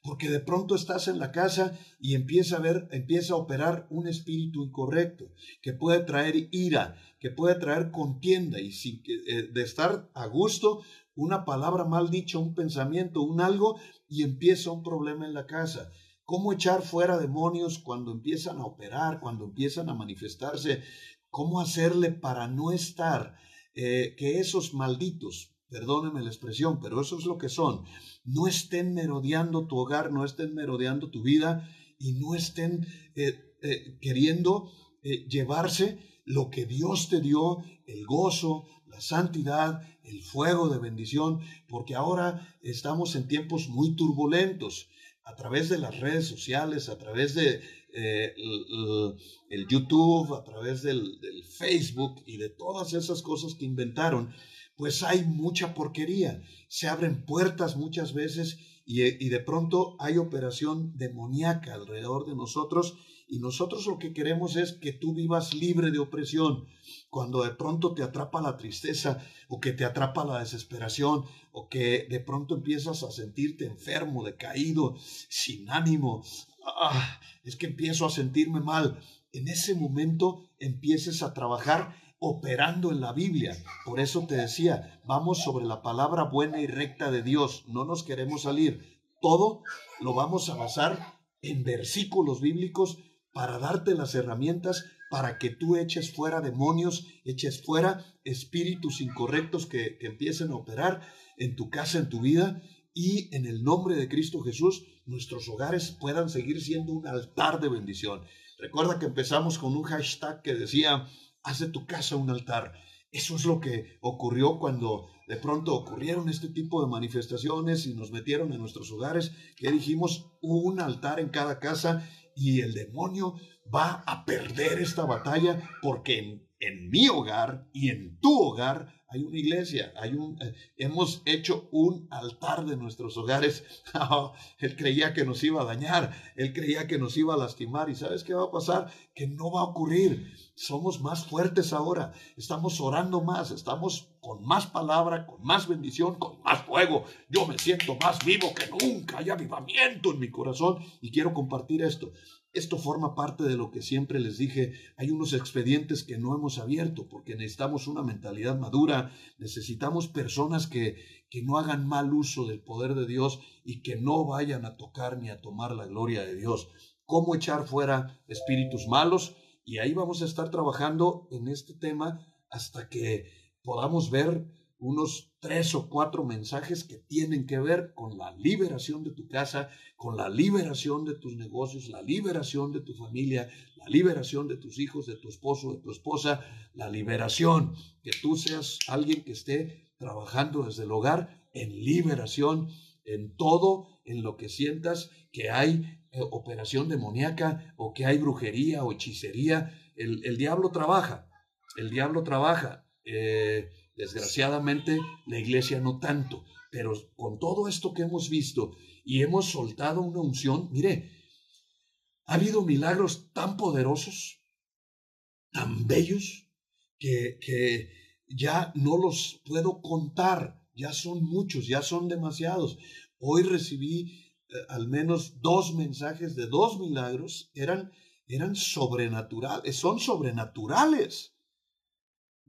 [0.03, 4.09] Porque de pronto estás en la casa y empieza a ver, empieza a operar un
[4.09, 5.26] espíritu incorrecto
[5.61, 10.81] que puede traer ira, que puede traer contienda y sin eh, de estar a gusto,
[11.14, 15.90] una palabra mal dicha, un pensamiento, un algo y empieza un problema en la casa.
[16.24, 20.83] ¿Cómo echar fuera demonios cuando empiezan a operar, cuando empiezan a manifestarse?
[21.29, 23.35] ¿Cómo hacerle para no estar
[23.74, 27.85] eh, que esos malditos, perdónenme la expresión, pero eso es lo que son,
[28.24, 33.98] no estén merodeando tu hogar, no estén merodeando tu vida y no estén eh, eh,
[34.00, 34.70] queriendo
[35.02, 41.94] llevarse lo que Dios te dio, el gozo, la santidad, el fuego de bendición, porque
[41.94, 44.88] ahora estamos en tiempos muy turbulentos.
[45.24, 47.61] A través de las redes sociales, a través de
[47.92, 48.35] eh,
[49.50, 51.18] el, YouTube, a través del,
[51.56, 54.33] Facebook y de todas esas cosas que inventaron,
[54.81, 56.43] pues hay mucha porquería.
[56.69, 62.97] Se abren puertas muchas veces y, de pronto hay operación demoníaca alrededor de nosotros
[63.29, 66.66] y nosotros lo que queremos es que tú vivas libre de opresión.
[67.11, 72.07] Cuando de pronto te atrapa la tristeza o que te atrapa la desesperación o que
[72.09, 74.97] de pronto empiezas a sentirte enfermo, decaído,
[75.29, 76.25] sin ánimo,
[76.64, 78.99] ah, es que empiezo a sentirme mal.
[79.35, 83.56] En ese momento empieces a trabajar operando en la Biblia.
[83.85, 87.64] Por eso te decía, vamos sobre la palabra buena y recta de Dios.
[87.66, 89.00] No nos queremos salir.
[89.20, 89.62] Todo
[90.00, 92.98] lo vamos a basar en versículos bíblicos
[93.33, 99.98] para darte las herramientas para que tú eches fuera demonios, eches fuera espíritus incorrectos que,
[100.00, 101.00] empiecen a operar
[101.37, 102.62] en tu casa, en tu vida,
[102.94, 107.68] y en el nombre de Cristo Jesús, nuestros hogares puedan seguir siendo un altar de
[107.68, 108.22] bendición.
[108.59, 111.06] Recuerda que empezamos con un hashtag que decía,
[111.42, 112.72] haz de tu casa un altar.
[113.12, 118.12] Eso es lo que ocurrió cuando de pronto ocurrieron este tipo de manifestaciones y nos
[118.12, 123.35] metieron en nuestros hogares, que dijimos un altar en cada casa y el demonio
[123.72, 126.18] va a perder esta batalla porque
[126.61, 131.68] en, mi hogar y en tu hogar hay una iglesia, hay un, eh, hemos hecho
[131.73, 133.64] un altar de nuestros hogares.
[133.94, 137.90] Oh, él creía que nos iba a dañar, él creía que nos iba a lastimar
[137.90, 138.92] y ¿sabes qué va a pasar?
[139.14, 140.33] Que no va a ocurrir.
[140.55, 146.40] Somos más fuertes ahora, estamos orando más, estamos con más palabra, con más bendición, con
[146.42, 147.04] más fuego.
[147.29, 151.83] Yo me siento más vivo que nunca, hay avivamiento en mi corazón y quiero compartir
[151.83, 152.13] esto.
[152.53, 154.73] Esto forma parte de lo que siempre les dije.
[154.96, 160.96] Hay unos expedientes que no hemos abierto porque necesitamos una mentalidad madura, necesitamos personas que,
[161.31, 165.19] que no hagan mal uso del poder de Dios y que no vayan a tocar
[165.19, 166.69] ni a tomar la gloria de Dios.
[167.05, 169.37] ¿Cómo echar fuera espíritus malos?
[169.65, 173.31] Y ahí vamos a estar trabajando en este tema hasta que
[173.63, 174.44] podamos ver
[174.79, 179.71] unos tres o cuatro mensajes que tienen que ver con la liberación de tu casa,
[179.97, 184.79] con la liberación de tus negocios, la liberación de tu familia, la liberación de tus
[184.79, 189.91] hijos, de tu esposo, de tu esposa, la liberación, que tú seas alguien que esté
[189.99, 192.69] trabajando desde el hogar en liberación,
[193.05, 198.85] en todo, en lo que sientas que hay eh, operación demoníaca o que hay brujería
[198.85, 199.75] o hechicería.
[199.97, 201.29] El, diablo trabaja,
[201.77, 202.87] el diablo trabaja.
[203.05, 203.71] Eh,
[204.01, 208.75] Desgraciadamente, la iglesia no tanto, pero con todo esto que hemos visto
[209.05, 211.11] y hemos soltado una unción, mire,
[212.25, 214.40] ha habido milagros tan poderosos,
[215.53, 216.48] tan bellos,
[216.98, 217.92] que, que
[218.27, 222.79] ya no los puedo contar, ya son muchos, ya son demasiados.
[223.19, 227.92] Hoy recibí eh, al menos dos mensajes de dos milagros, eran,
[228.27, 231.35] eran sobrenaturales, son sobrenaturales.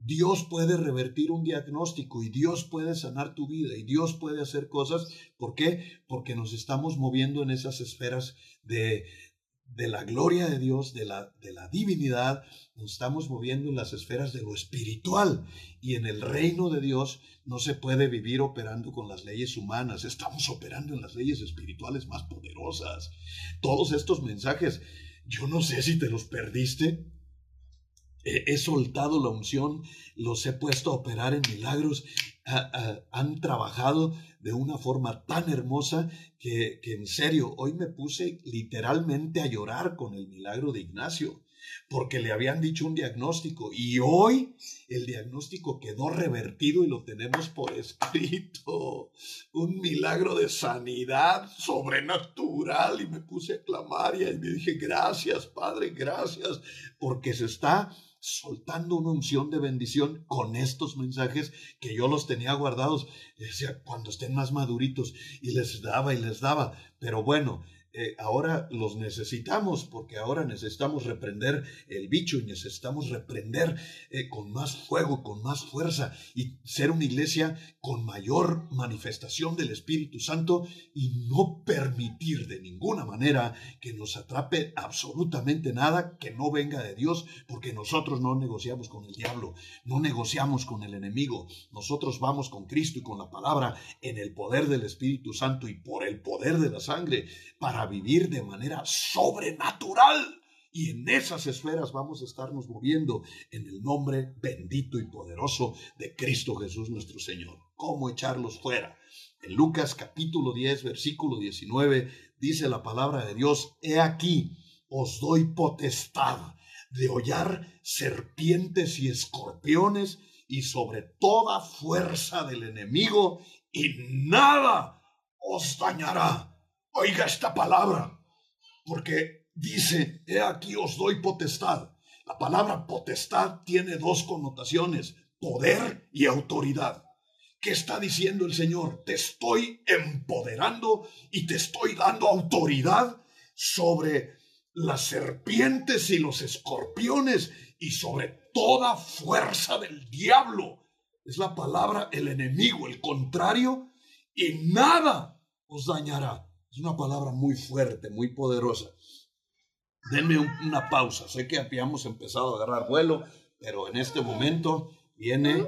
[0.04, 4.68] Dios puede revertir un diagnóstico y Dios puede sanar tu vida y Dios puede hacer
[4.68, 5.06] cosas.
[5.36, 6.00] ¿Por qué?
[6.06, 8.34] Porque nos estamos moviendo en esas esferas
[8.64, 9.04] de,
[9.74, 12.42] de la gloria de Dios, de la, de la divinidad,
[12.74, 15.46] nos estamos moviendo en las esferas de lo espiritual.
[15.80, 20.04] Y en el reino de Dios no se puede vivir operando con las leyes humanas,
[20.04, 23.10] estamos operando en las leyes espirituales más poderosas.
[23.60, 24.82] Todos estos mensajes,
[25.26, 27.11] yo no sé si te los perdiste,
[28.24, 29.82] he, soltado la unción,
[30.16, 32.04] los he puesto a operar en milagros,
[33.10, 39.46] han trabajado de una forma tan hermosa que, en serio, hoy me puse literalmente a
[39.46, 41.42] llorar con el milagro de Ignacio
[41.88, 44.56] porque le habían dicho un diagnóstico y hoy
[44.88, 49.10] el diagnóstico quedó revertido y lo tenemos por escrito.
[49.52, 55.90] Un milagro de sanidad sobrenatural y me puse a clamar y me dije, gracias Padre,
[55.90, 56.60] gracias,
[56.98, 62.52] porque se está soltando una unción de bendición con estos mensajes que yo los tenía
[62.54, 63.08] guardados.
[63.36, 66.78] Decía, cuando estén más maduritos, y les daba y les daba.
[67.00, 67.64] Pero bueno,
[67.94, 73.76] eh, ahora los necesitamos porque ahora necesitamos reprender el bicho y necesitamos reprender
[74.10, 79.70] eh, con más fuego, con más fuerza y ser una iglesia con mayor manifestación del
[79.70, 86.50] Espíritu Santo y no permitir de ninguna manera que nos atrape absolutamente nada que no
[86.50, 91.46] venga de Dios porque nosotros no negociamos con el diablo, no negociamos con el enemigo,
[91.72, 95.74] nosotros vamos con Cristo y con la palabra en el poder del Espíritu Santo y
[95.74, 97.26] por el poder de la sangre
[97.58, 100.40] para vivir de manera sobrenatural.
[100.74, 106.16] Y en esas esferas vamos a estarnos moviendo en el nombre bendito y poderoso de
[106.16, 107.58] Cristo Jesús nuestro Señor.
[107.74, 108.96] ¿Cómo echarlos fuera?
[109.42, 114.56] En Lucas capítulo 10, versículo 19, dice la palabra de Dios, He aquí,
[114.88, 116.38] os doy potestad
[116.90, 123.40] de hollar serpientes y escorpiones y sobre toda fuerza del enemigo,
[123.72, 123.94] y
[124.28, 125.02] nada
[125.38, 126.51] os dañará.
[126.94, 128.20] Oiga esta palabra,
[128.84, 131.90] porque dice, he aquí os doy potestad.
[132.26, 137.02] La palabra potestad tiene dos connotaciones, poder y autoridad.
[137.62, 139.04] ¿Qué está diciendo el Señor?
[139.06, 143.22] Te estoy empoderando y te estoy dando autoridad
[143.54, 144.36] sobre
[144.74, 150.88] las serpientes y los escorpiones y sobre toda fuerza del diablo.
[151.24, 153.92] Es la palabra el enemigo, el contrario,
[154.34, 156.51] y nada os dañará.
[156.72, 158.86] Es una palabra muy fuerte, muy poderosa.
[160.10, 161.28] Denme una pausa.
[161.28, 163.24] Sé que habíamos empezado a agarrar vuelo,
[163.58, 165.66] pero en este momento viene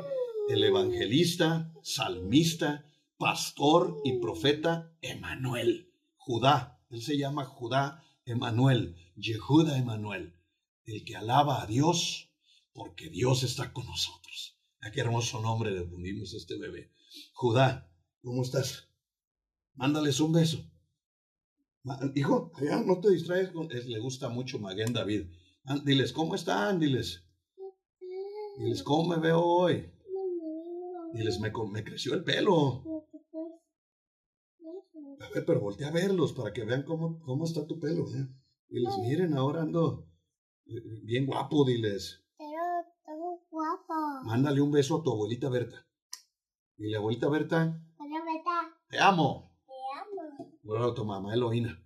[0.48, 5.92] el evangelista, salmista, pastor y profeta Emanuel.
[6.16, 6.80] Judá.
[6.88, 8.96] Él se llama Judá Emanuel.
[9.14, 10.40] Yehuda Emanuel.
[10.86, 12.30] El que alaba a Dios
[12.72, 14.58] porque Dios está con nosotros.
[14.80, 16.94] A qué hermoso nombre le ponimos a este bebé.
[17.34, 17.92] Judá,
[18.22, 18.88] ¿cómo estás?
[19.74, 20.70] Mándales un beso.
[22.14, 23.52] Hijo, ya no te distraes,
[23.86, 25.26] le gusta mucho Maguen David.
[25.84, 26.78] Diles, ¿cómo están?
[26.80, 27.22] Diles.
[28.58, 29.92] Diles, ¿cómo me veo hoy?
[31.12, 32.84] Diles, me, me creció el pelo.
[35.20, 38.04] A ver, pero voltea a verlos para que vean cómo, cómo está tu pelo.
[38.14, 38.28] ¿eh?
[38.68, 40.08] Diles, miren, ahora ando
[40.66, 42.24] eh, bien guapo, diles.
[42.38, 42.62] Pero
[43.04, 44.24] todo guapo.
[44.24, 45.86] Mándale un beso a tu abuelita Berta.
[46.78, 48.78] Y la abuelita Berta, Hola, Beta.
[48.88, 49.53] te amo.
[50.64, 51.80] Bueno, tu mamá Eloína.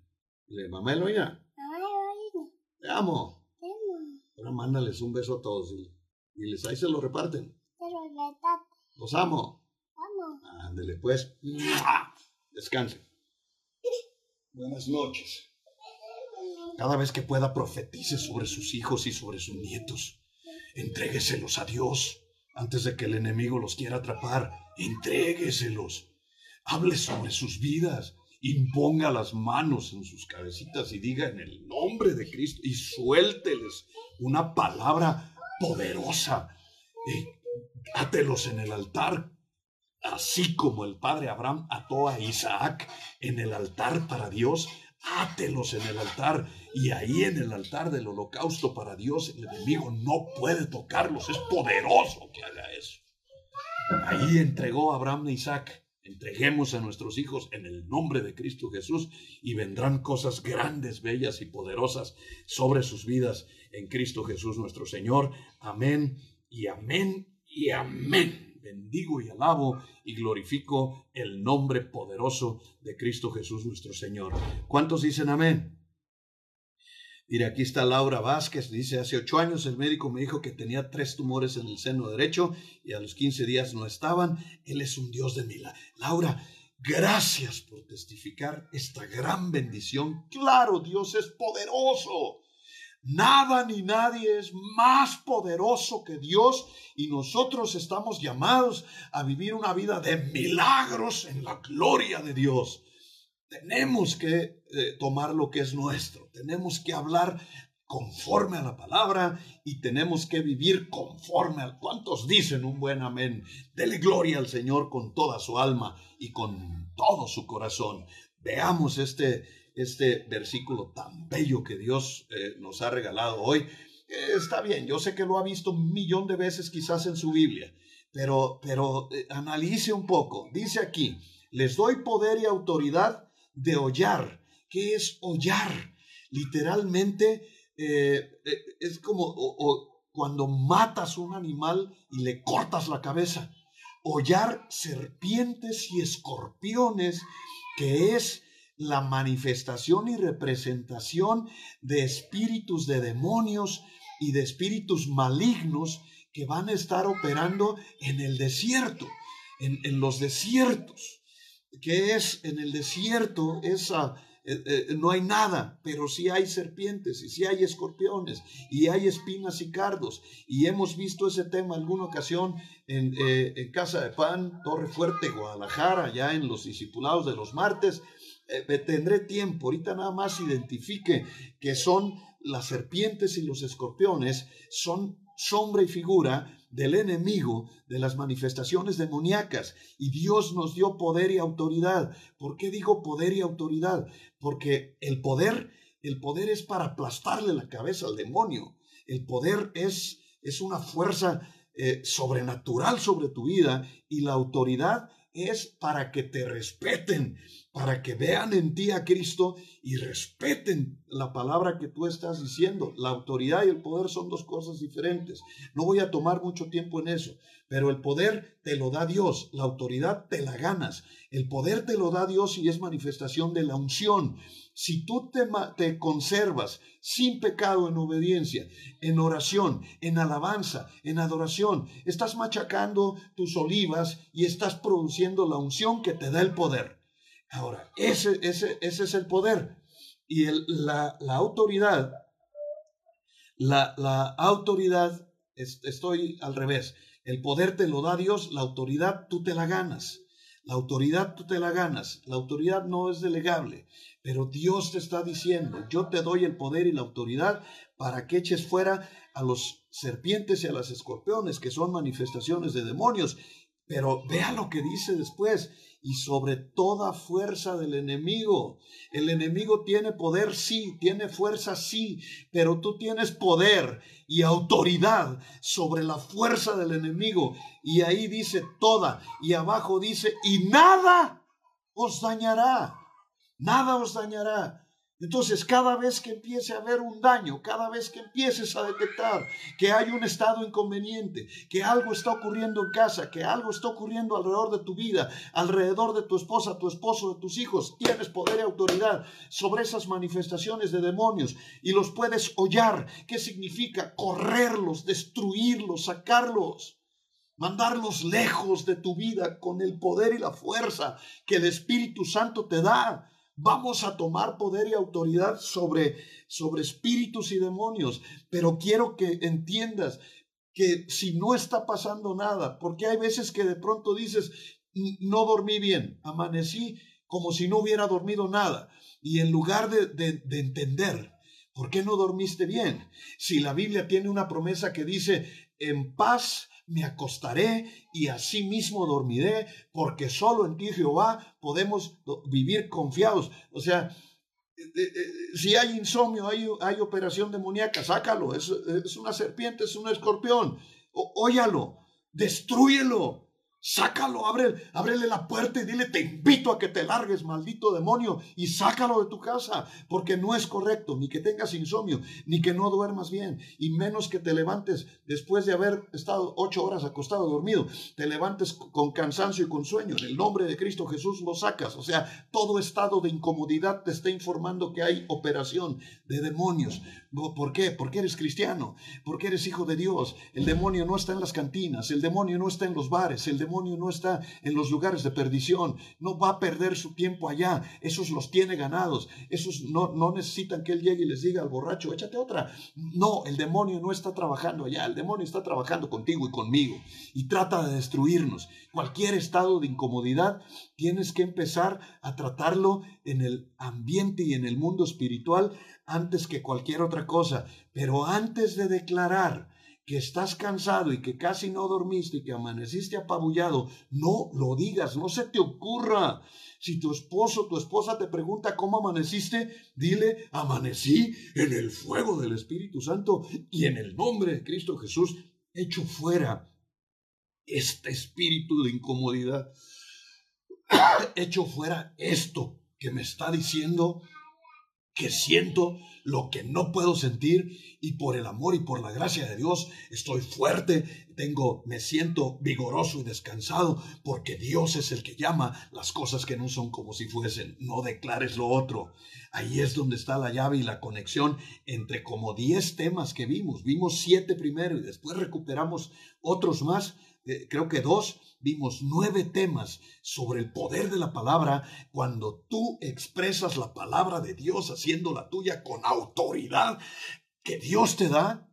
[0.47, 2.51] Le mamá Eloína, Ay, oye,
[2.81, 3.45] te amo.
[3.61, 4.21] te amo.
[4.37, 5.93] Ahora mándales un beso a todos y,
[6.37, 7.55] y les ahí se lo reparten.
[7.79, 8.65] Pero, Beta,
[8.97, 9.63] Los amo.
[9.97, 10.41] amo.
[10.63, 11.37] Ándele pues.
[12.53, 13.05] Descanse.
[14.53, 15.51] Buenas noches.
[16.77, 20.21] Cada vez que pueda profetice sobre sus hijos y sobre sus nietos.
[20.75, 22.23] Entrégueselos a Dios
[22.55, 24.53] antes de que el enemigo los quiera atrapar.
[24.77, 26.13] Entrégueselos.
[26.65, 28.15] Hable sobre sus vidas.
[28.41, 33.87] Imponga las manos en sus cabecitas y diga en el nombre de Cristo y suélteles
[34.21, 36.49] una palabra poderosa.
[37.07, 37.27] Eh,
[37.95, 39.39] átelos en el altar
[40.03, 42.89] Así como el padre Abraham ató a Isaac
[43.21, 44.69] en el altar para Dios,
[45.03, 46.47] átelos en el altar.
[46.75, 51.29] Y ahí en el altar del holocausto para Dios, el enemigo no puede tocarlos.
[51.29, 53.01] Es poderoso que haga eso.
[54.07, 55.85] Ahí entregó Abraham a Isaac.
[56.09, 59.11] Entreguemos a nuestros hijos en el nombre de Cristo Jesús
[59.43, 65.33] y vendrán cosas grandes, bellas y poderosas sobre sus vidas en Cristo Jesús nuestro Señor.
[65.61, 66.17] Amén
[66.49, 73.65] y amén y amén bendigo y alabo y glorifico el nombre poderoso de Cristo Jesús
[73.65, 74.33] nuestro Señor.
[74.67, 75.78] ¿Cuántos dicen amén?
[77.31, 80.91] Mire, aquí está Laura Vázquez, dice, hace ocho años el médico me dijo que tenía
[80.91, 84.39] tres tumores en el seno derecho y a los 15 días no estaban.
[84.65, 85.79] Él es un Dios de milagros.
[85.97, 86.43] Laura,
[86.79, 90.27] gracias por testificar esta gran bendición.
[90.31, 92.41] Claro, Dios es poderoso.
[93.03, 96.67] Nada ni nadie es más poderoso que Dios
[96.97, 102.85] y nosotros estamos llamados a vivir una vida de milagros en la gloria de Dios.
[103.49, 107.41] Tenemos que eh, tomar lo que es nuestro, tenemos que hablar
[107.87, 113.45] conforme a la palabra y tenemos que vivir conforme a cuantos dicen un buen amén.
[113.75, 118.05] Dele gloria al Señor con toda su alma y con todo su corazón.
[118.41, 119.47] Veamos este
[119.79, 123.61] este versículo tan bello que Dios eh, nos ha regalado hoy.
[124.09, 127.17] Eh, está bien, yo sé que lo ha visto un millón de veces quizás en
[127.17, 127.73] su Biblia,
[128.13, 130.51] pero, pero analice un poco.
[130.53, 131.17] Dice aquí,
[131.51, 133.28] les doy poder y autoridad
[133.63, 134.41] de hollar.
[134.69, 135.95] ¿Qué es hollar?
[136.31, 139.35] Literalmente es como
[140.13, 143.55] cuando matas un animal y le cortas la cabeza.
[144.03, 147.23] Hollar serpientes y escorpiones,
[147.77, 148.43] que es
[148.77, 151.49] la manifestación y representación
[151.83, 153.85] de espíritus de demonios
[154.21, 156.03] y de espíritus malignos
[156.33, 159.07] que van a estar operando en el desierto,
[159.61, 161.18] en, los desiertos.
[161.81, 163.61] Que es en el desierto?
[163.63, 164.15] Esa,
[164.45, 169.07] eh, eh, no hay nada, pero sí hay serpientes y sí hay escorpiones y hay
[169.07, 170.23] espinas y cardos.
[170.47, 172.55] Y hemos visto ese tema alguna ocasión
[172.87, 177.55] en, eh, en Casa de Pan, Torre Fuerte, Guadalajara, ya en los discipulados de los
[177.55, 178.03] martes
[178.87, 181.27] tendré tiempo, ahorita nada más identifique
[181.61, 188.17] que son las serpientes y los escorpiones, son sombra y figura del enemigo, de las
[188.17, 189.75] manifestaciones demoníacas.
[189.99, 192.17] Y Dios nos dio poder y autoridad.
[192.39, 194.07] ¿Por qué digo poder y autoridad?
[194.39, 195.71] Porque el poder,
[196.03, 198.77] el poder es para aplastarle la cabeza al demonio.
[199.07, 205.11] El poder es, es una fuerza eh, sobrenatural sobre tu vida y la autoridad
[205.45, 207.39] es para que te respeten,
[207.73, 212.93] para que vean en ti a Cristo y respeten la palabra que tú estás diciendo.
[212.97, 215.41] La autoridad y el poder son dos cosas diferentes.
[215.75, 217.37] No voy a tomar mucho tiempo en eso,
[217.69, 221.05] pero el poder te lo da Dios, la autoridad te la ganas.
[221.31, 224.37] El poder te lo da Dios y es manifestación de la unción.
[224.81, 228.65] Si tú te, conservas sin pecado en obediencia,
[229.01, 236.01] en oración, en alabanza, en adoración, estás machacando tus olivas y estás produciendo la unción
[236.01, 237.03] que te da el poder.
[237.51, 239.83] Ahora, ese, ese, ese es el poder.
[240.29, 242.13] Y el, la, la, autoridad,
[243.57, 246.95] la, la autoridad, estoy al revés.
[247.25, 250.21] El poder te lo da Dios, la autoridad tú te la ganas.
[250.69, 252.21] La autoridad tú te la ganas.
[252.27, 253.87] La autoridad no es delegable.
[254.29, 257.65] Pero Dios te está diciendo, yo te doy el poder y la autoridad
[257.97, 262.85] para que eches fuera a los serpientes y a las escorpiones, que son manifestaciones de
[262.85, 263.39] demonios.
[263.87, 265.71] Pero vea lo que dice después
[266.03, 268.81] y sobre toda fuerza del enemigo.
[269.13, 272.21] El enemigo tiene poder, sí, tiene fuerza, sí,
[272.53, 277.57] pero tú tienes poder y autoridad sobre la fuerza del enemigo.
[277.83, 281.47] Y ahí dice toda, y abajo dice, y nada
[281.95, 282.98] os dañará,
[283.59, 284.89] nada os dañará.
[285.21, 289.45] Entonces, cada vez que empiece a haber un daño, cada vez que empieces a detectar
[289.77, 294.37] que hay un estado inconveniente, que algo está ocurriendo en casa, que algo está ocurriendo
[294.37, 298.61] alrededor de tu vida, alrededor de tu esposa, tu esposo, de tus hijos, tienes poder
[298.61, 303.09] y autoridad sobre esas manifestaciones de demonios y los puedes hollar.
[303.27, 304.15] ¿Qué significa?
[304.15, 306.95] Correrlos, destruirlos, sacarlos
[307.59, 312.67] mandarlos lejos de tu vida con el poder y la fuerza que el Espíritu Santo
[312.67, 313.29] te da.
[313.61, 316.15] Vamos a tomar poder y autoridad sobre,
[316.47, 320.21] sobre espíritus y demonios, pero quiero que entiendas
[320.73, 324.53] que si no está pasando nada, porque hay veces que de pronto dices,
[325.19, 328.91] no dormí bien, amanecí como si no hubiera dormido nada,
[329.21, 331.33] y en lugar de, de entender,
[331.79, 333.09] ¿por qué no dormiste bien?
[333.39, 339.07] Si la Biblia tiene una promesa que dice, en paz me acostaré y así mismo
[339.07, 342.19] dormiré, porque solo en ti, Jehová, podemos
[342.51, 343.53] vivir confiados.
[343.71, 344.09] O sea,
[344.77, 348.57] eh, eh, eh, si hay insomnio, hay, operación demoníaca, sácalo.
[348.57, 350.81] Es, una serpiente, es un escorpión.
[351.13, 351.99] óyalo,
[352.33, 353.48] destruyelo.
[353.81, 358.41] Sácalo, abre, ábrele la puerta y dile, te invito a que te largues, maldito demonio,
[358.57, 362.75] y sácalo de tu casa, porque no es correcto, ni que tengas insomnio, ni que
[362.75, 367.49] no duermas bien, y menos que te levantes después de haber estado ocho horas acostado
[367.49, 370.17] dormido, te levantes con cansancio y con sueño.
[370.19, 371.95] En el nombre de Cristo Jesús lo sacas.
[371.97, 377.03] O sea, todo estado de incomodidad te está informando que hay operación de demonios.
[377.33, 377.91] ¿Por qué?
[377.91, 380.35] Porque eres cristiano, porque eres hijo de Dios.
[380.53, 383.59] El demonio no está en las cantinas, el demonio no está en los bares, el
[383.59, 387.83] demonio no está en los lugares de perdición, no va a perder su tiempo allá.
[388.01, 391.69] Esos los tiene ganados, esos no, no necesitan que él llegue y les diga al
[391.69, 392.73] borracho, échate otra.
[392.97, 396.97] No, el demonio no está trabajando allá, el demonio está trabajando contigo y conmigo
[397.35, 398.69] y trata de destruirnos.
[398.93, 400.63] Cualquier estado de incomodidad
[400.97, 405.73] tienes que empezar a tratarlo en el ambiente y en el mundo espiritual
[406.07, 407.67] antes que cualquier otra cosa.
[407.93, 409.69] Pero antes de declarar
[410.09, 415.19] que estás cansado y que casi no dormiste y que amaneciste apabullado, no lo digas,
[415.19, 416.41] no se te ocurra.
[416.81, 422.55] Si tu esposo, tu esposa te pregunta cómo amaneciste, dile, amanecí en el fuego del
[422.55, 425.37] Espíritu Santo y en el nombre de Cristo Jesús,
[425.75, 426.73] echo fuera
[427.67, 429.71] este espíritu de incomodidad.
[431.37, 434.23] Echo fuera esto que me está diciendo
[435.19, 439.49] que siento lo que no puedo sentir y por el amor y por la gracia
[439.49, 445.37] de Dios estoy fuerte, tengo me siento vigoroso y descansado porque Dios es el que
[445.37, 449.13] llama las cosas que no son como si fuesen, no declares lo otro.
[449.51, 451.57] Ahí es donde está la llave y la conexión
[451.87, 457.67] entre como 10 temas que vimos, vimos siete primero y después recuperamos otros más eh,
[457.69, 463.77] creo que dos, vimos nueve temas sobre el poder de la palabra cuando tú expresas
[463.77, 466.99] la palabra de Dios haciendo la tuya con autoridad
[467.63, 468.71] que Dios te da,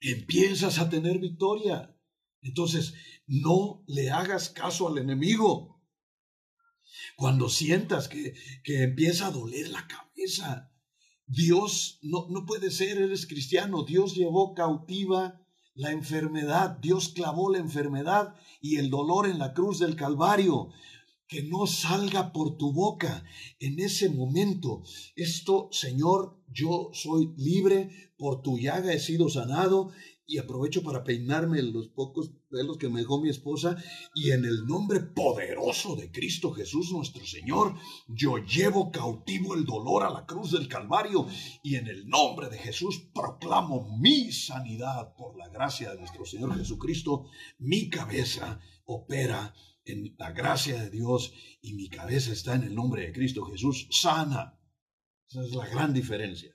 [0.00, 1.96] empiezas a tener victoria.
[2.40, 2.94] Entonces,
[3.26, 5.80] no le hagas caso al enemigo.
[7.16, 10.72] Cuando sientas que, que empieza a doler la cabeza,
[11.26, 15.41] Dios no, no puede ser, eres cristiano, Dios llevó cautiva
[15.74, 16.78] la enfermedad.
[16.78, 20.70] Dios clavó la enfermedad y el dolor en la cruz del Calvario.
[21.28, 23.24] Que no salga por tu boca
[23.58, 24.82] en ese momento.
[25.16, 29.92] Esto, Señor, yo soy libre, por tu llaga he sido sanado
[30.26, 33.76] y aprovecho para peinarme los pocos pelos que me dejó mi esposa
[34.14, 37.74] y en el nombre poderoso de Cristo Jesús nuestro Señor,
[38.08, 41.26] yo llevo cautivo el dolor a la cruz del Calvario
[41.62, 46.56] y en el nombre de Jesús proclamo mi sanidad por la gracia de nuestro Señor
[46.56, 47.26] Jesucristo.
[47.58, 49.54] Mi cabeza opera
[49.84, 53.88] en la gracia de Dios y mi cabeza está en el nombre de Cristo Jesús
[53.90, 54.58] sana.
[55.28, 56.54] Esa es la gran diferencia.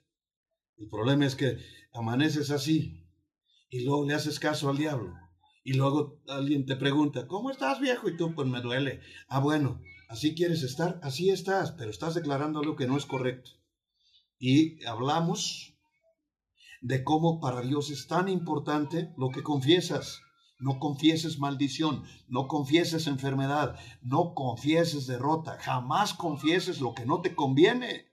[0.76, 1.58] El problema es que
[1.92, 3.07] amaneces así
[3.70, 5.14] y luego le haces caso al diablo.
[5.64, 8.08] Y luego alguien te pregunta, ¿cómo estás viejo?
[8.08, 9.00] Y tú, pues me duele.
[9.28, 13.50] Ah, bueno, así quieres estar, así estás, pero estás declarando algo que no es correcto.
[14.38, 15.74] Y hablamos
[16.80, 20.22] de cómo para Dios es tan importante lo que confiesas.
[20.60, 27.34] No confieses maldición, no confieses enfermedad, no confieses derrota, jamás confieses lo que no te
[27.34, 28.06] conviene.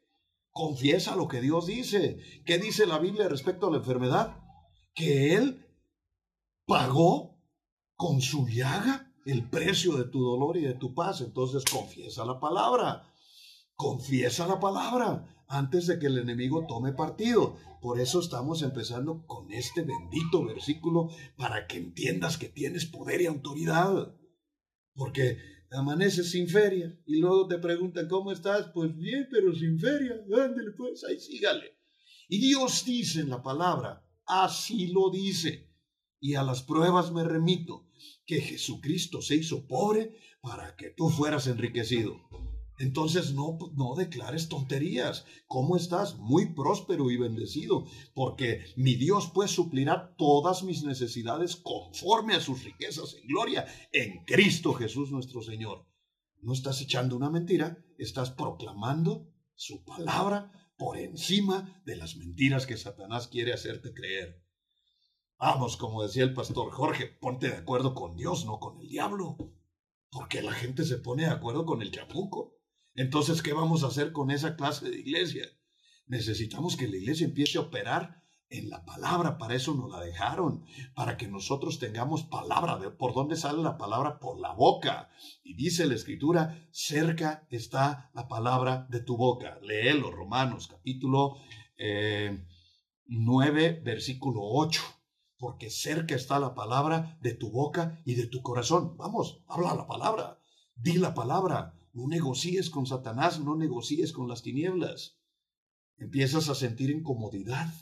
[0.51, 2.19] Confiesa lo que Dios dice.
[2.45, 4.44] ¿Qué dice la Biblia respecto a la enfermedad?
[4.95, 5.63] Que Él
[6.65, 7.37] pagó
[7.95, 11.21] con su llaga el precio de tu dolor y de tu paz.
[11.21, 13.11] Entonces confiesa la palabra.
[13.75, 17.57] Confiesa la palabra antes de que el enemigo tome partido.
[17.81, 23.25] Por eso estamos empezando con este bendito versículo para que entiendas que tienes poder y
[23.25, 24.15] autoridad.
[24.93, 25.37] Porque
[25.71, 28.69] amaneces sin feria y luego te preguntan, ¿cómo estás?
[28.73, 30.13] Pues bien, pero sin feria.
[30.13, 31.77] Ándale, pues, ahí sígale.
[32.29, 35.69] Y Dios dice en la palabra, así lo dice.
[36.19, 37.87] Y a las pruebas me remito,
[38.25, 42.19] que Jesucristo se hizo pobre para que tú fueras enriquecido.
[42.77, 45.25] Entonces no, no declares tonterías.
[45.47, 46.17] ¿Cómo estás?
[46.17, 52.63] Muy próspero y bendecido, porque mi Dios pues suplirá todas mis necesidades conforme a sus
[52.63, 55.85] riquezas en gloria en Cristo Jesús nuestro Señor.
[56.41, 62.77] No estás echando una mentira, estás proclamando su palabra por encima de las mentiras que
[62.77, 64.43] Satanás quiere hacerte creer.
[65.37, 69.37] Vamos, como decía el pastor Jorge, ponte de acuerdo con Dios, no con el diablo.
[70.09, 72.57] Porque la gente se pone de acuerdo con el chapuco.
[72.93, 75.45] Entonces, ¿qué vamos a hacer con esa clase de iglesia?
[76.07, 80.65] Necesitamos que la iglesia empiece a operar en la palabra, para eso nos la dejaron,
[80.93, 82.79] para que nosotros tengamos palabra.
[82.97, 84.19] ¿Por dónde sale la palabra?
[84.19, 85.09] Por la boca.
[85.43, 89.59] Y dice la escritura, cerca está la palabra de tu boca.
[89.61, 91.37] Léelo, Romanos, capítulo
[93.07, 94.81] 9, eh, versículo 8.
[95.37, 98.95] Porque cerca está la palabra de tu boca y de tu corazón.
[98.97, 100.39] Vamos, habla la palabra,
[100.75, 101.73] di la palabra.
[101.93, 105.17] No negocies con Satanás, no negocies con las tinieblas.
[105.97, 107.73] Empiezas a sentir incomodidad,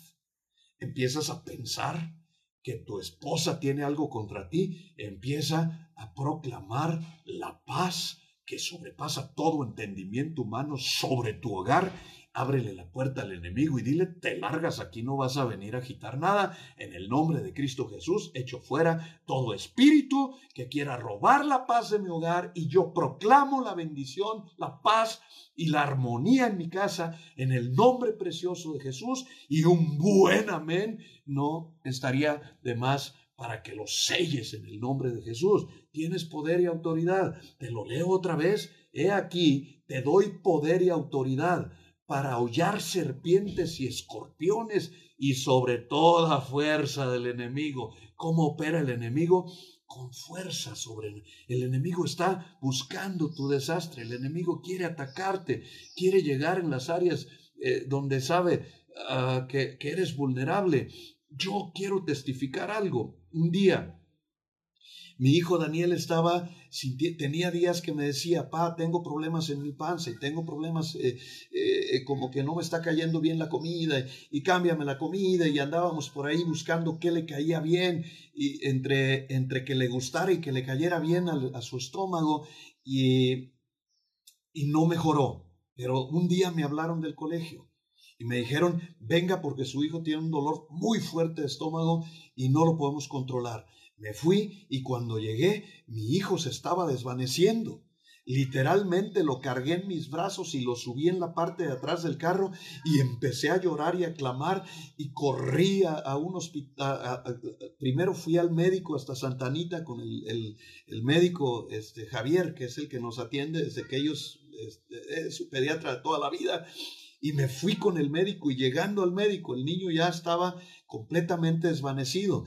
[0.84, 2.16] empiezas a pensar
[2.62, 9.64] que tu esposa tiene algo contra ti, empieza a proclamar la paz que sobrepasa todo
[9.64, 11.92] entendimiento humano sobre tu hogar
[12.34, 15.80] ábrele la puerta al enemigo y dile, te largas, aquí no vas a venir a
[15.80, 16.58] agitar nada.
[16.78, 21.92] En el nombre de Cristo Jesús, echo fuera todo espíritu que quiera robar la paz
[21.92, 25.22] de mi hogar y yo proclamo la bendición, la paz
[25.56, 30.50] y la armonía en mi casa en el nombre precioso de Jesús y un buen
[30.50, 35.68] amén no estaría de más para que lo selles en el nombre de Jesús.
[35.92, 37.36] Tienes poder y autoridad.
[37.58, 38.72] Te lo leo otra vez.
[38.94, 41.72] He aquí, te doy poder y autoridad
[42.06, 47.96] para hollar serpientes y escorpiones y sobre toda fuerza del enemigo.
[48.16, 49.52] ¿Cómo opera el enemigo?
[49.86, 55.64] Con fuerza sobre el, el enemigo está buscando tu desastre, el enemigo quiere atacarte,
[55.96, 57.28] quiere llegar en las áreas
[57.62, 58.68] eh, donde sabe
[59.08, 60.90] ah, que, que eres vulnerable.
[61.30, 63.18] Yo quiero testificar algo.
[63.32, 64.03] Un día
[65.18, 66.50] mi hijo Daniel estaba,
[67.18, 71.18] tenía días que me decía, pa, tengo problemas en mi panza y tengo problemas eh,
[71.52, 75.60] eh, como que no me está cayendo bien la comida y, cámbiame la comida y
[75.60, 80.42] andábamos por ahí buscando qué le caía bien y entre, entre que le gustara y
[80.42, 82.48] que le cayera bien a, su estómago
[82.84, 83.54] y,
[84.52, 85.50] y no mejoró.
[85.76, 87.70] Pero un día me hablaron del colegio
[88.20, 92.06] y me dijeron, venga porque su hijo tiene un dolor muy fuerte de estómago
[92.36, 93.66] y no lo podemos controlar.
[93.98, 97.84] Me fui y cuando llegué mi hijo se estaba desvaneciendo.
[98.26, 102.18] Literalmente lo cargué en mis brazos y lo subí en la parte de atrás del
[102.18, 102.52] carro
[102.86, 104.64] y empecé a llorar y a clamar
[104.96, 107.22] y corrí a, un hospital.
[107.80, 110.58] primero fui al médico hasta Santa Anita con el,
[111.04, 115.50] médico este, Javier, que es el que nos atiende desde que ellos, este, es su
[115.50, 116.66] pediatra de toda la vida.
[117.20, 121.68] Y me fui con el médico y llegando al médico, el niño ya estaba completamente
[121.68, 122.46] desvanecido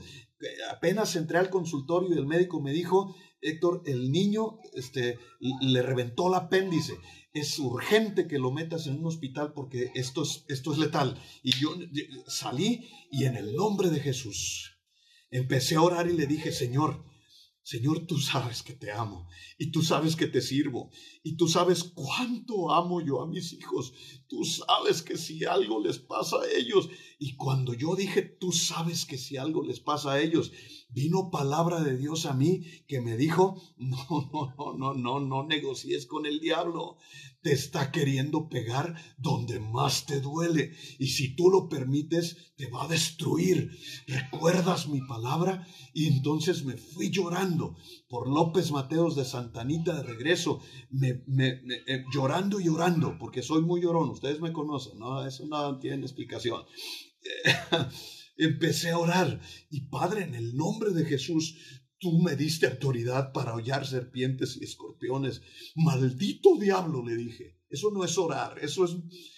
[0.71, 5.19] apenas entré al consultorio y el médico me dijo, Héctor, el niño este,
[5.61, 6.93] le reventó el apéndice.
[7.33, 11.21] Es urgente que lo metas en un hospital porque esto es, esto es letal.
[11.43, 11.75] Y yo
[12.27, 14.77] salí y en el nombre de Jesús
[15.29, 17.03] empecé a orar y le dije, Señor,
[17.67, 20.89] Señor, tú sabes que te amo y tú sabes que te sirvo
[21.21, 23.91] y tú sabes cuánto amo yo a mis hijos.
[24.29, 26.89] Tú sabes que si algo les pasa a ellos
[27.19, 30.53] y cuando yo dije, tú sabes que si algo les pasa a ellos,
[30.87, 33.97] vino palabra de Dios a mí que me dijo, no,
[34.31, 36.95] no, no, no, no, no negocies con el diablo
[37.47, 40.73] te está queriendo pegar donde más te duele.
[40.99, 43.71] Y si tú lo permites, te va a destruir.
[44.05, 45.65] ¿Recuerdas mi palabra?
[45.93, 47.77] Y entonces me fui llorando
[48.09, 50.59] por López Mateos de Santanita de regreso,
[50.91, 54.09] me, eh, llorando y llorando, porque soy muy llorón.
[54.09, 55.25] Ustedes me conocen, ¿no?
[55.25, 56.63] Eso no tiene explicación.
[58.37, 59.39] Empecé a orar
[59.69, 61.55] y Padre, en el nombre de Jesús,
[61.99, 65.41] Tú me diste autoridad para hollar serpientes y escorpiones.
[65.75, 67.57] Maldito diablo, le dije.
[67.69, 68.95] Eso no es orar, eso es,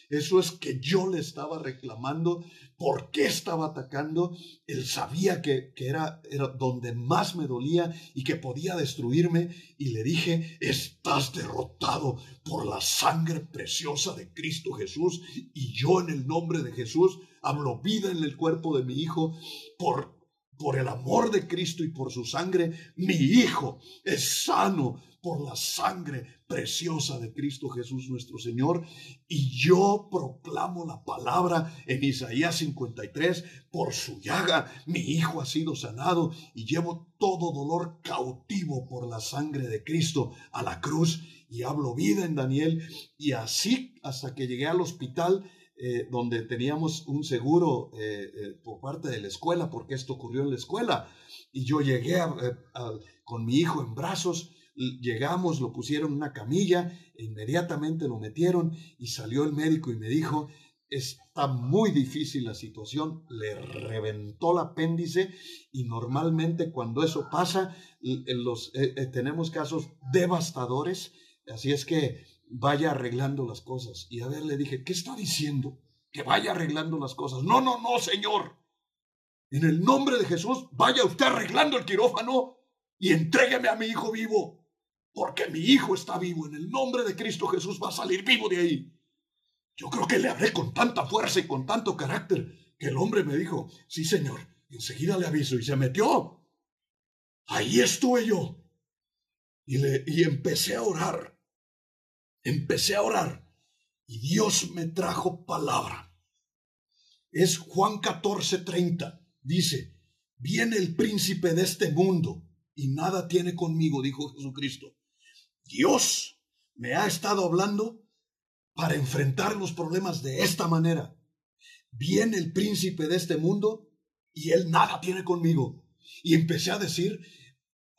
[0.09, 2.45] eso es que yo le estaba reclamando
[2.77, 4.35] por qué estaba atacando.
[4.67, 9.55] Él sabía que, que era, era donde más me dolía y que podía destruirme.
[9.77, 15.21] Y le dije, estás derrotado por la sangre preciosa de Cristo Jesús.
[15.53, 19.39] Y yo en el nombre de Jesús hablo vida en el cuerpo de mi hijo
[19.77, 20.18] por
[20.59, 25.55] por el amor de Cristo y por su sangre, mi hijo es sano por la
[25.55, 28.85] sangre preciosa de Cristo Jesús nuestro Señor.
[29.29, 35.75] Y yo proclamo la palabra en Isaías 53, por su llaga mi hijo ha sido
[35.75, 41.63] sanado y llevo todo dolor cautivo por la sangre de Cristo a la cruz y
[41.63, 42.83] hablo vida en Daniel
[43.17, 45.49] y así hasta que llegué al hospital
[45.81, 50.41] eh, donde teníamos un seguro eh, eh, por parte de la escuela, porque esto ocurrió
[50.41, 51.07] en la escuela.
[51.53, 52.19] Y yo llegué
[53.23, 58.73] con mi hijo en brazos, llegamos, lo pusieron en una camilla, e inmediatamente lo metieron
[58.97, 60.49] y salió el médico y me dijo,
[60.89, 65.33] está muy difícil la situación, le reventó el apéndice
[65.71, 67.73] y normalmente cuando eso pasa,
[69.13, 71.13] tenemos casos devastadores,
[71.47, 74.07] así es que vaya arreglando las cosas.
[74.09, 75.79] Y a ver, le dije, ¿qué está diciendo?
[76.11, 77.43] Que vaya arreglando las cosas.
[77.43, 78.57] No, no, no, señor.
[79.51, 82.57] En el nombre de Jesús, vaya usted arreglando el quirófano
[82.97, 84.67] y entrégueme a mi hijo vivo.
[85.13, 86.47] Porque mi hijo está vivo.
[86.47, 88.93] En el nombre de Cristo Jesús va a salir vivo de ahí.
[89.75, 93.23] Yo creo que le hablé con tanta fuerza y con tanto carácter que el hombre
[93.23, 94.39] me dijo, sí, señor,
[94.69, 95.55] enseguida le aviso.
[95.55, 96.43] Y se metió.
[97.47, 98.63] Ahí estuve yo.
[99.65, 101.38] Y, le, y empecé a orar
[102.49, 103.49] empecé a orar
[104.05, 106.13] y Dios me trajo palabra.
[107.31, 109.21] Es Juan 14:30.
[109.41, 109.95] Dice,
[110.37, 112.43] viene el príncipe de este mundo
[112.75, 114.95] y nada tiene conmigo, dijo Jesucristo.
[115.63, 116.41] Dios
[116.75, 118.03] me ha estado hablando
[118.73, 121.15] para enfrentar los problemas de esta manera.
[121.91, 123.91] Viene el príncipe de este mundo
[124.33, 125.83] y él nada tiene conmigo.
[126.23, 127.19] Y empecé a decir,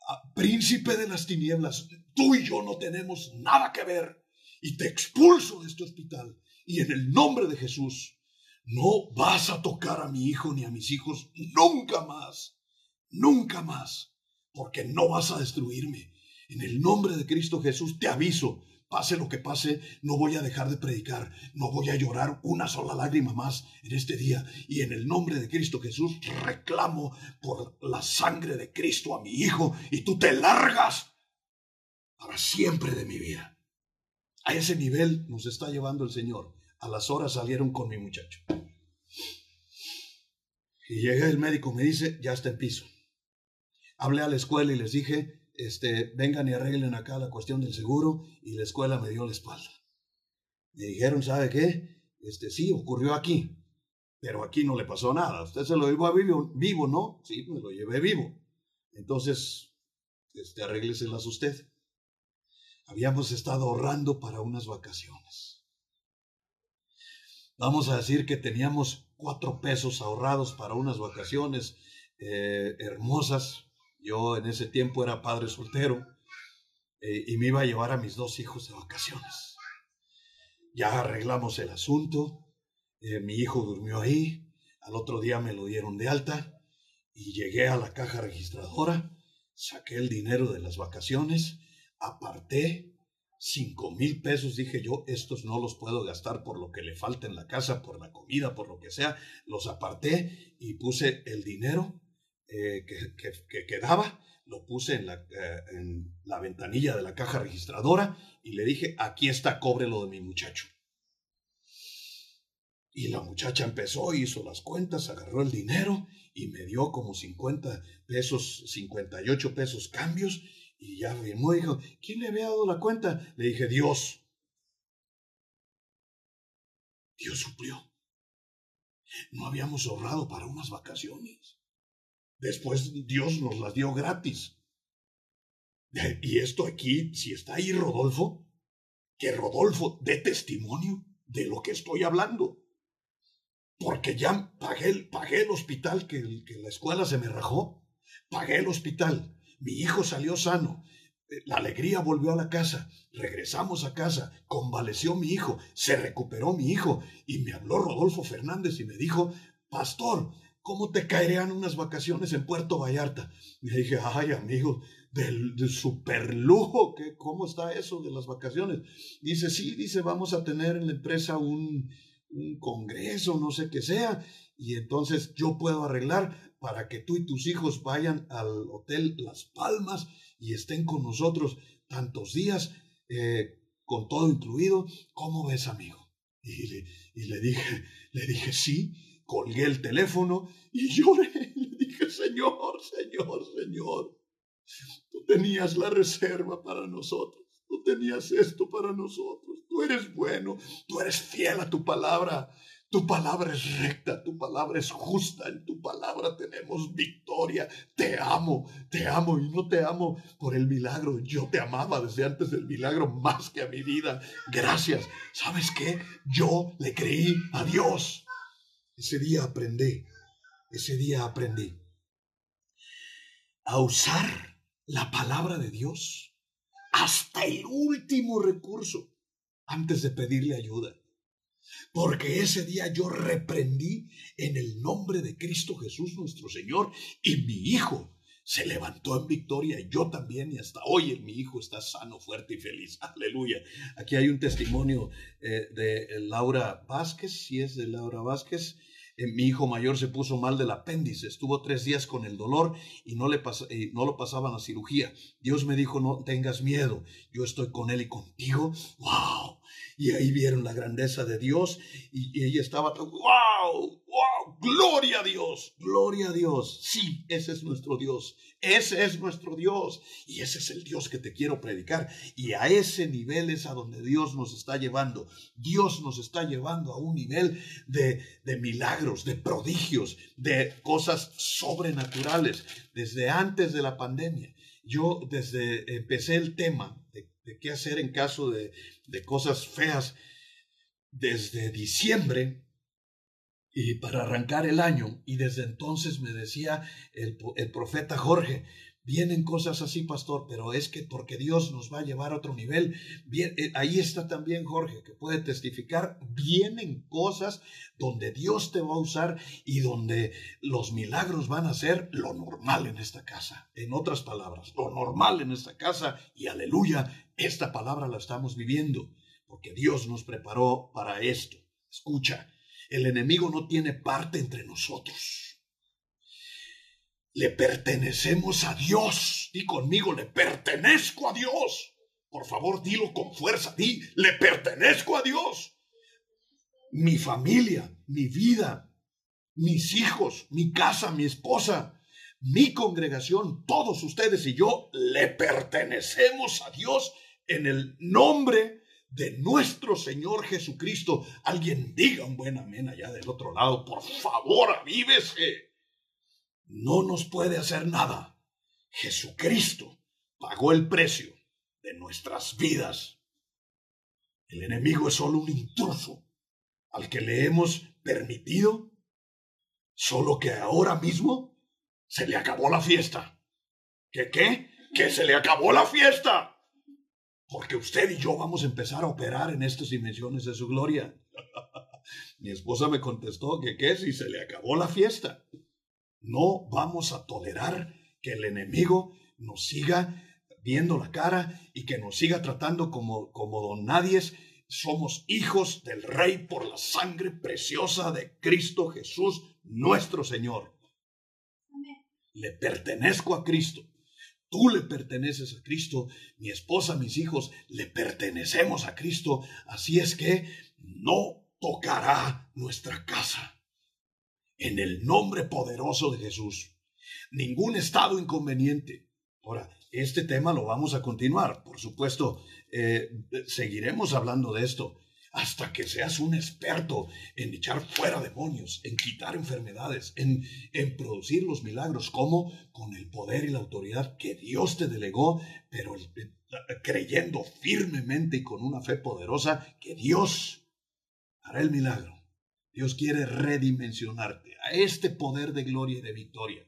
[0.09, 4.20] ah, príncipe de las tinieblas, tú y yo no tenemos nada que ver
[4.61, 6.37] y te expulso de este hospital.
[6.65, 8.15] Y en el nombre de Jesús,
[8.65, 12.57] no vas a tocar a mi hijo ni a mis hijos nunca más,
[13.09, 14.13] nunca más,
[14.53, 16.13] porque no vas a destruirme.
[16.47, 20.41] En el nombre de Cristo Jesús te aviso, pase lo que pase, no voy a
[20.41, 24.45] dejar de predicar, no voy a llorar una sola lágrima más en este día.
[24.67, 29.31] Y en el nombre de Cristo Jesús reclamo por la sangre de Cristo a mi
[29.31, 31.13] hijo y tú te largas
[32.17, 33.57] para siempre de mi vida.
[34.43, 36.53] A ese nivel nos está llevando el Señor.
[36.79, 38.39] A las horas salieron con mi muchacho.
[40.89, 42.85] Y llega el médico, me dice, ya está en piso.
[43.97, 47.73] Hablé a la escuela y les dije, este, vengan y arreglen acá la cuestión del
[47.73, 49.69] seguro y la escuela me dio la espalda.
[50.73, 52.01] Me dijeron, ¿sabe qué?
[52.19, 53.63] Este, sí, ocurrió aquí,
[54.19, 55.43] pero aquí no le pasó nada.
[55.43, 57.21] Usted se lo llevó a vivo, vivo ¿no?
[57.23, 58.35] Sí, me lo llevé vivo.
[58.93, 59.75] Entonces,
[60.33, 61.70] este, arrégleselas usted.
[62.91, 65.63] Habíamos estado ahorrando para unas vacaciones.
[67.57, 71.77] Vamos a decir que teníamos cuatro pesos ahorrados para unas vacaciones
[72.19, 73.63] eh, hermosas.
[73.97, 76.05] Yo en ese tiempo era padre soltero
[76.99, 79.55] eh, y me iba a llevar a mis dos hijos de vacaciones.
[80.73, 82.45] Ya arreglamos el asunto.
[82.99, 84.51] Eh, mi hijo durmió ahí.
[84.81, 86.61] Al otro día me lo dieron de alta
[87.13, 89.15] y llegué a la caja registradora,
[89.53, 91.57] saqué el dinero de las vacaciones
[92.01, 92.91] aparté
[93.39, 97.27] cinco mil pesos, dije yo, estos no los puedo gastar por lo que le falta
[97.27, 101.43] en la casa, por la comida, por lo que sea, los aparté y puse el
[101.43, 101.99] dinero
[102.47, 108.17] eh, que, quedaba, lo puse en la, eh, en la ventanilla de la caja registradora
[108.43, 110.67] y le dije, aquí está, cóbrelo de mi muchacho.
[112.93, 117.81] Y la muchacha empezó, hizo las cuentas, agarró el dinero y me dio como 50
[118.05, 120.43] pesos, 58 pesos cambios
[120.81, 123.33] y ya firmó, dijo, ¿quién le había dado la cuenta?
[123.37, 124.25] Le dije, Dios.
[127.17, 127.87] Dios suplió.
[129.31, 131.59] No habíamos ahorrado para unas vacaciones.
[132.39, 134.57] Después Dios nos las dio gratis.
[136.23, 138.47] Y esto aquí, si está ahí Rodolfo,
[139.19, 142.59] que Rodolfo dé testimonio de lo que estoy hablando.
[143.77, 144.89] Porque ya pagué,
[145.41, 147.87] el hospital que, que la escuela se me rajó.
[148.29, 150.83] Pagué el hospital mi hijo salió sano.
[151.45, 152.89] La alegría volvió a la casa.
[153.13, 154.33] Regresamos a casa.
[154.47, 155.59] Convaleció mi hijo.
[155.73, 157.01] Se recuperó mi hijo.
[157.25, 159.33] Y me habló Rodolfo Fernández y me dijo,
[159.69, 160.31] Pastor,
[160.61, 163.31] ¿cómo te caerían unas vacaciones en Puerto Vallarta?
[163.61, 164.81] Y dije, ay, amigo,
[165.11, 168.81] del, super lujo, ¿cómo está eso de las vacaciones?
[169.21, 171.89] Dice, sí, dice, vamos a tener en la empresa un,
[172.29, 174.25] un congreso, no sé qué sea,
[174.57, 179.45] y entonces yo puedo arreglar para que tú y tus hijos vayan al hotel Las
[179.45, 180.07] Palmas
[180.37, 181.57] y estén con nosotros
[181.87, 182.75] tantos días,
[183.09, 184.85] eh, con todo incluido.
[185.13, 186.13] ¿Cómo ves, amigo?
[186.43, 186.67] Y
[187.27, 188.93] le, dije, le dije sí,
[189.25, 191.31] colgué el teléfono y lloré.
[191.55, 194.17] Le dije, Señor, Señor, Señor.
[195.11, 197.43] Tú tenías la reserva para nosotros.
[197.67, 199.63] Tú tenías esto para nosotros.
[199.67, 200.57] Tú eres bueno.
[200.87, 202.49] Tú eres fiel a tu palabra.
[202.91, 207.69] Tu palabra es recta, tu palabra es justa, en tu palabra tenemos victoria.
[207.95, 211.17] Te amo, te amo y no te amo por el milagro.
[211.19, 214.21] Yo te amaba desde antes del milagro más que a mi vida.
[214.51, 215.07] Gracias.
[215.31, 216.01] ¿Sabes qué?
[216.25, 218.25] Yo le creí a Dios.
[218.97, 220.05] Ese día aprendí,
[220.69, 221.81] ese día aprendí
[223.63, 226.35] a usar la palabra de Dios
[226.91, 229.15] hasta el último recurso
[229.65, 231.00] antes de pedirle ayuda.
[231.91, 236.91] Porque ese día yo reprendí en el nombre de Cristo Jesús nuestro Señor
[237.21, 241.59] y mi hijo se levantó en victoria y yo también y hasta hoy mi hijo
[241.59, 242.97] está sano, fuerte y feliz.
[243.01, 243.57] Aleluya.
[243.97, 245.09] Aquí hay un testimonio
[245.41, 248.77] eh, de Laura Vázquez, si es de Laura Vázquez.
[249.17, 252.75] Eh, mi hijo mayor se puso mal del apéndice, estuvo tres días con el dolor
[253.05, 255.13] y no, le y no lo pasaban a cirugía.
[255.41, 258.73] Dios me dijo, no tengas miedo, yo estoy con él y contigo.
[258.99, 259.60] ¡Wow!
[260.01, 261.77] Y ahí vieron la grandeza de Dios
[262.11, 266.79] y, ella estaba, wow, wow, gloria a Dios, gloria a Dios.
[266.81, 271.19] Sí, ese es nuestro Dios, ese es nuestro Dios y ese es el Dios que
[271.19, 272.09] te quiero predicar.
[272.35, 275.27] Y a ese nivel es a donde Dios nos está llevando.
[275.55, 282.65] Dios nos está llevando a un nivel de, de milagros, de prodigios, de cosas sobrenaturales
[282.95, 284.51] desde antes de la pandemia.
[284.83, 287.00] Yo desde empecé el tema
[287.43, 288.71] de de qué hacer en caso de,
[289.25, 290.15] cosas feas
[291.11, 292.63] desde diciembre
[293.73, 295.21] y para arrancar el año.
[295.25, 296.83] Y desde entonces me decía
[297.13, 298.65] el, el profeta Jorge,
[299.03, 302.53] Vienen cosas así, pastor, pero es que porque Dios nos va a llevar a otro
[302.53, 302.95] nivel.
[303.25, 306.19] Bien, eh, ahí está también Jorge, que puede testificar.
[306.29, 307.63] Vienen cosas
[307.97, 312.85] donde Dios te va a usar y donde los milagros van a ser lo normal
[312.85, 313.71] en esta casa.
[313.73, 316.19] En otras palabras, lo normal en esta casa.
[316.35, 319.09] Y aleluya, esta palabra la estamos viviendo,
[319.47, 321.57] porque Dios nos preparó para esto.
[321.89, 322.47] Escucha,
[322.91, 325.50] el enemigo no tiene parte entre nosotros.
[327.33, 329.49] Le pertenecemos a Dios.
[329.53, 331.93] Di conmigo, le pertenezco a Dios.
[332.29, 333.73] Por favor, dilo con fuerza.
[333.77, 335.77] Di, le pertenezco a Dios.
[336.91, 338.91] Mi familia, mi vida,
[339.55, 342.01] mis hijos, mi casa, mi esposa,
[342.41, 347.13] mi congregación, todos ustedes y yo le pertenecemos a Dios
[347.47, 351.25] en el nombre de nuestro Señor Jesucristo.
[351.43, 353.85] Alguien diga un buen amén allá del otro lado.
[353.85, 355.70] Por favor, avívese
[356.71, 358.37] no nos puede hacer nada.
[358.89, 359.99] Jesucristo
[360.37, 361.33] pagó el precio
[361.83, 363.19] de nuestras vidas.
[364.47, 366.25] El enemigo es solo un intruso
[366.89, 368.91] al que le hemos permitido,
[369.93, 371.57] solo que ahora mismo
[372.07, 373.39] se le acabó la fiesta.
[374.09, 374.69] ¿Qué qué?
[374.93, 376.57] Que se le acabó la fiesta.
[377.47, 381.15] Porque usted y yo vamos a empezar a operar en estas dimensiones de su gloria.
[382.39, 385.45] Mi esposa me contestó que qué si se le acabó la fiesta.
[386.21, 390.23] No vamos a tolerar que el enemigo nos siga
[390.63, 394.35] viendo la cara y que nos siga tratando como, como don nadies.
[394.67, 400.77] Somos hijos del Rey por la sangre preciosa de Cristo Jesús, nuestro Señor.
[402.33, 403.87] Le pertenezco a Cristo.
[404.49, 406.07] Tú le perteneces a Cristo,
[406.37, 409.43] mi esposa, mis hijos, le pertenecemos a Cristo.
[409.65, 410.45] Así es que
[410.77, 413.60] no tocará nuestra casa
[414.61, 416.75] en el nombre poderoso de Jesús.
[417.31, 419.09] Ningún estado inconveniente.
[419.43, 421.63] Ahora, este tema lo vamos a continuar.
[421.63, 423.09] Por supuesto, eh,
[423.47, 424.99] seguiremos hablando de esto
[425.33, 430.43] hasta que seas un experto en echar fuera demonios, en quitar enfermedades, en,
[430.73, 435.41] en producir los milagros, como con el poder y la autoridad que Dios te delegó,
[435.69, 435.95] pero
[436.83, 440.67] creyendo firmemente y con una fe poderosa que Dios
[441.41, 442.20] hará el milagro.
[442.73, 446.67] Dios quiere redimensionarte a este poder de gloria y de victoria.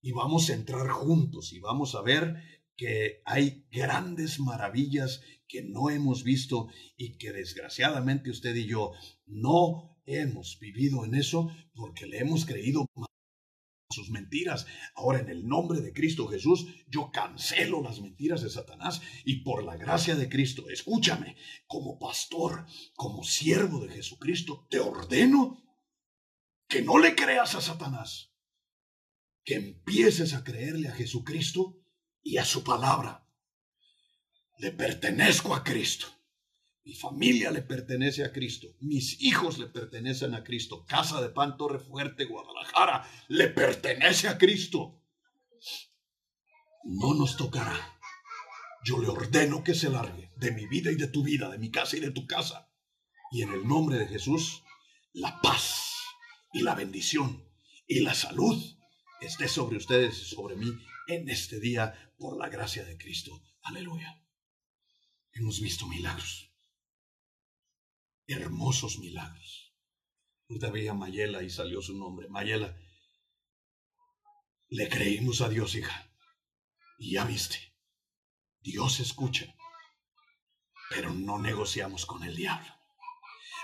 [0.00, 2.42] Y vamos a entrar juntos y vamos a ver
[2.76, 8.92] que hay grandes maravillas que no hemos visto y que desgraciadamente usted y yo
[9.26, 12.86] no hemos vivido en eso porque le hemos creído
[13.90, 14.66] sus mentiras.
[14.94, 19.64] Ahora en el nombre de Cristo Jesús, yo cancelo las mentiras de Satanás y por
[19.64, 21.36] la gracia de Cristo, escúchame,
[21.66, 25.62] como pastor, como siervo de Jesucristo, te ordeno
[26.68, 28.32] que no le creas a Satanás,
[29.44, 31.76] que empieces a creerle a Jesucristo
[32.22, 33.26] y a su palabra.
[34.58, 36.19] Le pertenezco a Cristo.
[36.84, 38.68] Mi familia le pertenece a Cristo.
[38.80, 40.86] Mis hijos le pertenecen a Cristo.
[40.86, 45.02] Casa de Pan Torre Fuerte, Guadalajara, le pertenece a Cristo.
[46.84, 47.98] No nos tocará.
[48.82, 51.70] Yo le ordeno que se largue de mi vida y de tu vida, de mi
[51.70, 52.72] casa y de tu casa.
[53.30, 54.62] Y en el nombre de Jesús,
[55.12, 55.98] la paz
[56.52, 57.46] y la bendición
[57.86, 58.56] y la salud
[59.20, 60.72] esté sobre ustedes y sobre mí
[61.08, 63.42] en este día por la gracia de Cristo.
[63.62, 64.24] Aleluya.
[65.32, 66.49] Hemos visto milagros
[68.32, 69.74] hermosos milagros.
[70.48, 72.28] Ahorita veía a Mayela y salió su nombre.
[72.28, 72.76] Mayela,
[74.68, 76.12] le creímos a Dios, hija.
[76.98, 77.56] Y ya viste,
[78.60, 79.54] Dios escucha,
[80.90, 82.72] pero no negociamos con el diablo.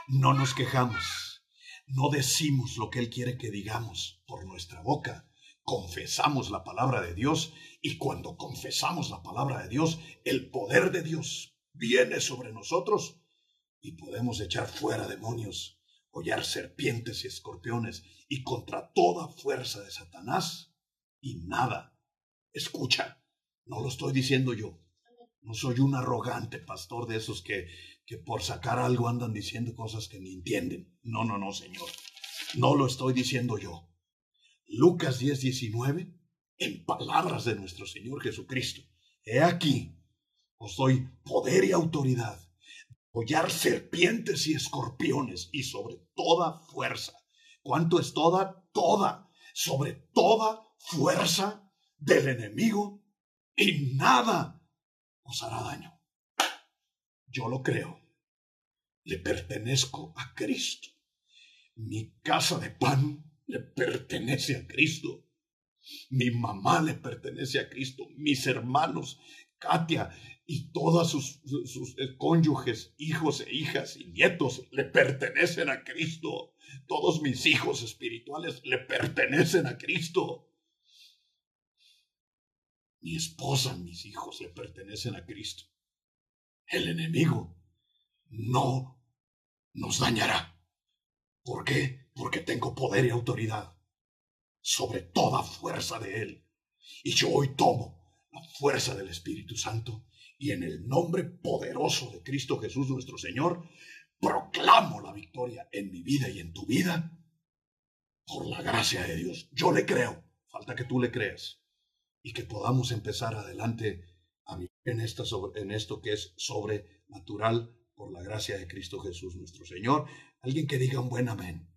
[0.08, 1.42] No nos quejamos,
[1.86, 5.28] no decimos lo que Él quiere que digamos por nuestra boca.
[5.62, 7.52] Confesamos la palabra de Dios
[7.82, 13.20] y cuando confesamos la palabra de Dios, el poder de Dios viene sobre nosotros
[13.86, 15.80] y podemos echar fuera demonios,
[16.10, 20.74] hollar serpientes y escorpiones y contra toda fuerza de Satanás
[21.20, 21.96] y nada.
[22.52, 23.22] Escucha,
[23.64, 24.82] no lo estoy diciendo yo.
[25.40, 27.68] No soy un arrogante pastor de esos que,
[28.04, 30.98] que por sacar algo andan diciendo cosas que ni entienden.
[31.04, 31.88] No, no, no, Señor.
[32.56, 33.88] No lo estoy diciendo yo.
[34.66, 36.12] Lucas 10, 19,
[36.58, 38.82] en palabras de nuestro Señor Jesucristo.
[39.22, 39.96] He aquí,
[40.56, 42.45] os doy poder y autoridad
[43.48, 47.12] serpientes y escorpiones y sobre toda fuerza.
[47.62, 48.68] ¿Cuánto es toda?
[48.72, 49.30] Toda.
[49.54, 53.02] Sobre toda fuerza del enemigo
[53.56, 54.62] y nada
[55.22, 55.92] os hará daño.
[57.26, 58.00] Yo lo creo.
[59.04, 60.90] Le pertenezco a Cristo.
[61.74, 65.26] Mi casa de pan le pertenece a Cristo.
[66.10, 68.04] Mi mamá le pertenece a Cristo.
[68.16, 69.18] Mis hermanos,
[69.58, 70.10] Katia,
[70.46, 71.40] y todas sus,
[71.98, 76.54] eh, cónyuges, hijos e hijas y nietos le pertenecen a Cristo.
[76.86, 80.48] Todos mis hijos espirituales le pertenecen a Cristo.
[83.00, 85.64] Mi esposa, mis hijos le pertenecen a Cristo.
[86.66, 87.56] El enemigo
[88.28, 89.02] no
[89.72, 90.60] nos dañará.
[91.42, 92.10] ¿Por qué?
[92.14, 93.76] Porque tengo poder y autoridad
[94.60, 96.46] sobre toda fuerza de Él.
[97.04, 97.95] Y yo hoy tomo
[98.58, 100.06] fuerza del Espíritu Santo
[100.38, 103.68] y en el nombre poderoso de Cristo Jesús nuestro Señor,
[104.20, 107.18] proclamo la victoria en mi vida y en tu vida
[108.26, 109.48] por la gracia de Dios.
[109.52, 111.62] Yo le creo, falta que tú le creas
[112.22, 114.04] y que podamos empezar adelante
[114.84, 115.24] en, esta
[115.54, 120.06] en esto que es sobrenatural por la gracia de Cristo Jesús nuestro Señor.
[120.42, 121.68] Alguien que diga un buen amén.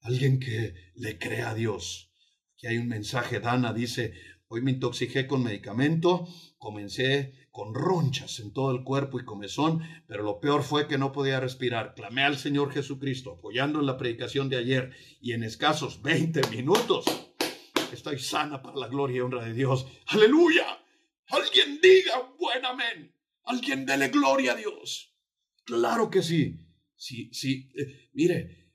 [0.00, 2.12] Alguien que le crea a Dios.
[2.54, 4.14] Aquí hay un mensaje, Dana dice,
[4.52, 6.28] hoy me intoxiqué con medicamento,
[6.58, 11.10] comencé con ronchas en todo el cuerpo y comezón, pero lo peor fue que no
[11.10, 11.94] podía respirar.
[11.94, 14.92] Clamé al Señor Jesucristo, apoyando en la predicación de ayer,
[15.22, 17.06] y en escasos 20 minutos
[17.94, 19.86] estoy sana para la gloria y honra de Dios.
[20.08, 20.66] Aleluya.
[21.28, 23.16] Alguien diga buen amén.
[23.44, 25.16] Alguien dele gloria a Dios.
[25.64, 26.58] Claro que sí.
[26.94, 27.70] Sí, sí.
[27.74, 28.74] Eh, mire,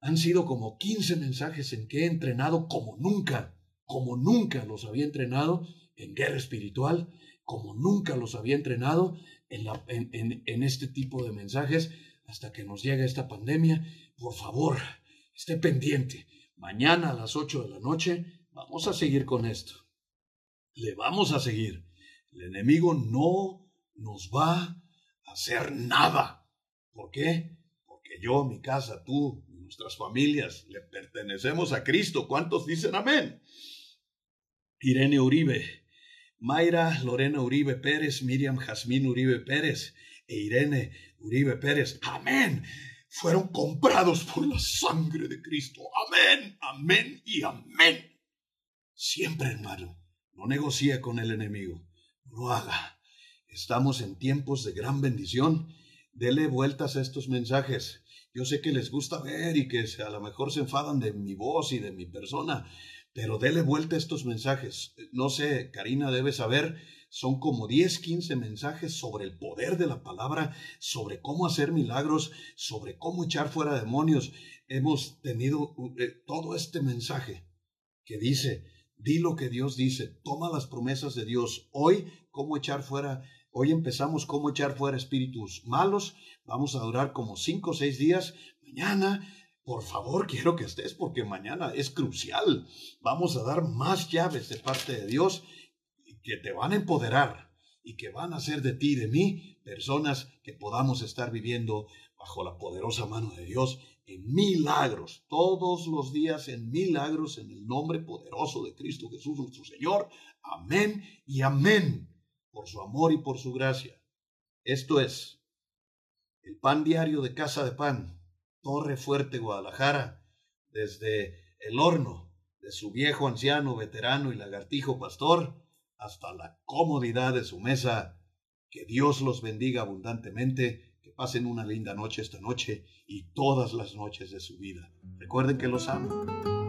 [0.00, 3.59] han sido como 15 mensajes en que he entrenado como nunca,
[3.90, 5.66] como nunca los había entrenado
[5.96, 7.08] en guerra espiritual
[7.50, 9.18] como nunca los había entrenado
[9.48, 11.90] en, este tipo de mensajes
[12.26, 13.84] hasta que nos llegue esta pandemia.
[14.16, 14.78] Por favor,
[15.34, 16.28] esté pendiente.
[16.54, 19.74] Mañana a las 8 de la noche vamos a seguir con esto.
[20.74, 21.84] Le vamos a seguir.
[22.30, 26.48] El enemigo no nos va a hacer nada.
[26.92, 27.58] ¿Por qué?
[27.84, 32.28] Porque yo, mi casa, tú, nuestras familias, le pertenecemos a Cristo.
[32.28, 33.42] ¿Cuántos dicen amén?
[34.80, 35.84] Irene Uribe,
[36.38, 39.94] Mayra Lorena Uribe Pérez, Miriam Jazmín Uribe Pérez
[40.26, 41.98] e Irene Uribe Pérez.
[42.02, 42.64] Amén.
[43.10, 45.82] Fueron comprados por la sangre de Cristo.
[46.06, 48.18] Amén, amén y amén.
[48.94, 49.98] Siempre, hermano,
[50.32, 51.86] no negocie con el enemigo.
[52.24, 52.98] No lo haga.
[53.48, 55.68] Estamos en tiempos de gran bendición.
[56.12, 58.02] Dele vueltas a estos mensajes.
[58.32, 61.34] Yo sé que les gusta ver y que a lo mejor se enfadan de mi
[61.34, 62.70] voz y de mi persona,
[63.12, 64.94] pero dele vuelta a estos mensajes.
[65.12, 66.76] No sé, Karina debe saber,
[67.08, 72.30] son como 10, 15 mensajes sobre el poder de la palabra, sobre cómo hacer milagros,
[72.54, 74.32] sobre cómo echar fuera demonios.
[74.68, 77.44] Hemos tenido eh, todo este mensaje
[78.04, 78.64] que dice,
[78.96, 81.68] di lo que Dios dice, toma las promesas de Dios.
[81.72, 86.14] Hoy, cómo echar fuera, hoy empezamos cómo echar fuera espíritus malos.
[86.44, 88.34] Vamos a durar como 5 o 6 días.
[88.62, 89.26] Mañana
[89.70, 92.66] por favor, quiero que estés porque mañana es crucial.
[93.02, 95.44] Vamos a dar más llaves de parte de Dios
[96.24, 97.48] que te van a empoderar.
[97.84, 101.86] y que van a hacer de ti y de mí personas que podamos estar viviendo
[102.18, 107.64] bajo la poderosa mano de Dios en milagros, todos los días en milagros en el
[107.64, 110.08] nombre poderoso de Cristo Jesús nuestro Señor.
[110.42, 112.12] Amén y amén
[112.50, 113.94] por su amor y por su gracia.
[114.64, 115.40] Esto es
[116.42, 118.19] el pan diario de Casa de Pan,
[118.62, 120.24] Torre Fuerte, Guadalajara,
[120.70, 125.54] desde el horno de su viejo anciano, veterano y lagartijo pastor,
[125.96, 128.18] hasta la comodidad de su mesa.
[128.70, 133.94] Que Dios los bendiga abundantemente, que pasen una linda noche esta noche y todas las
[133.94, 134.92] noches de su vida.
[135.18, 136.59] Recuerden que los amo.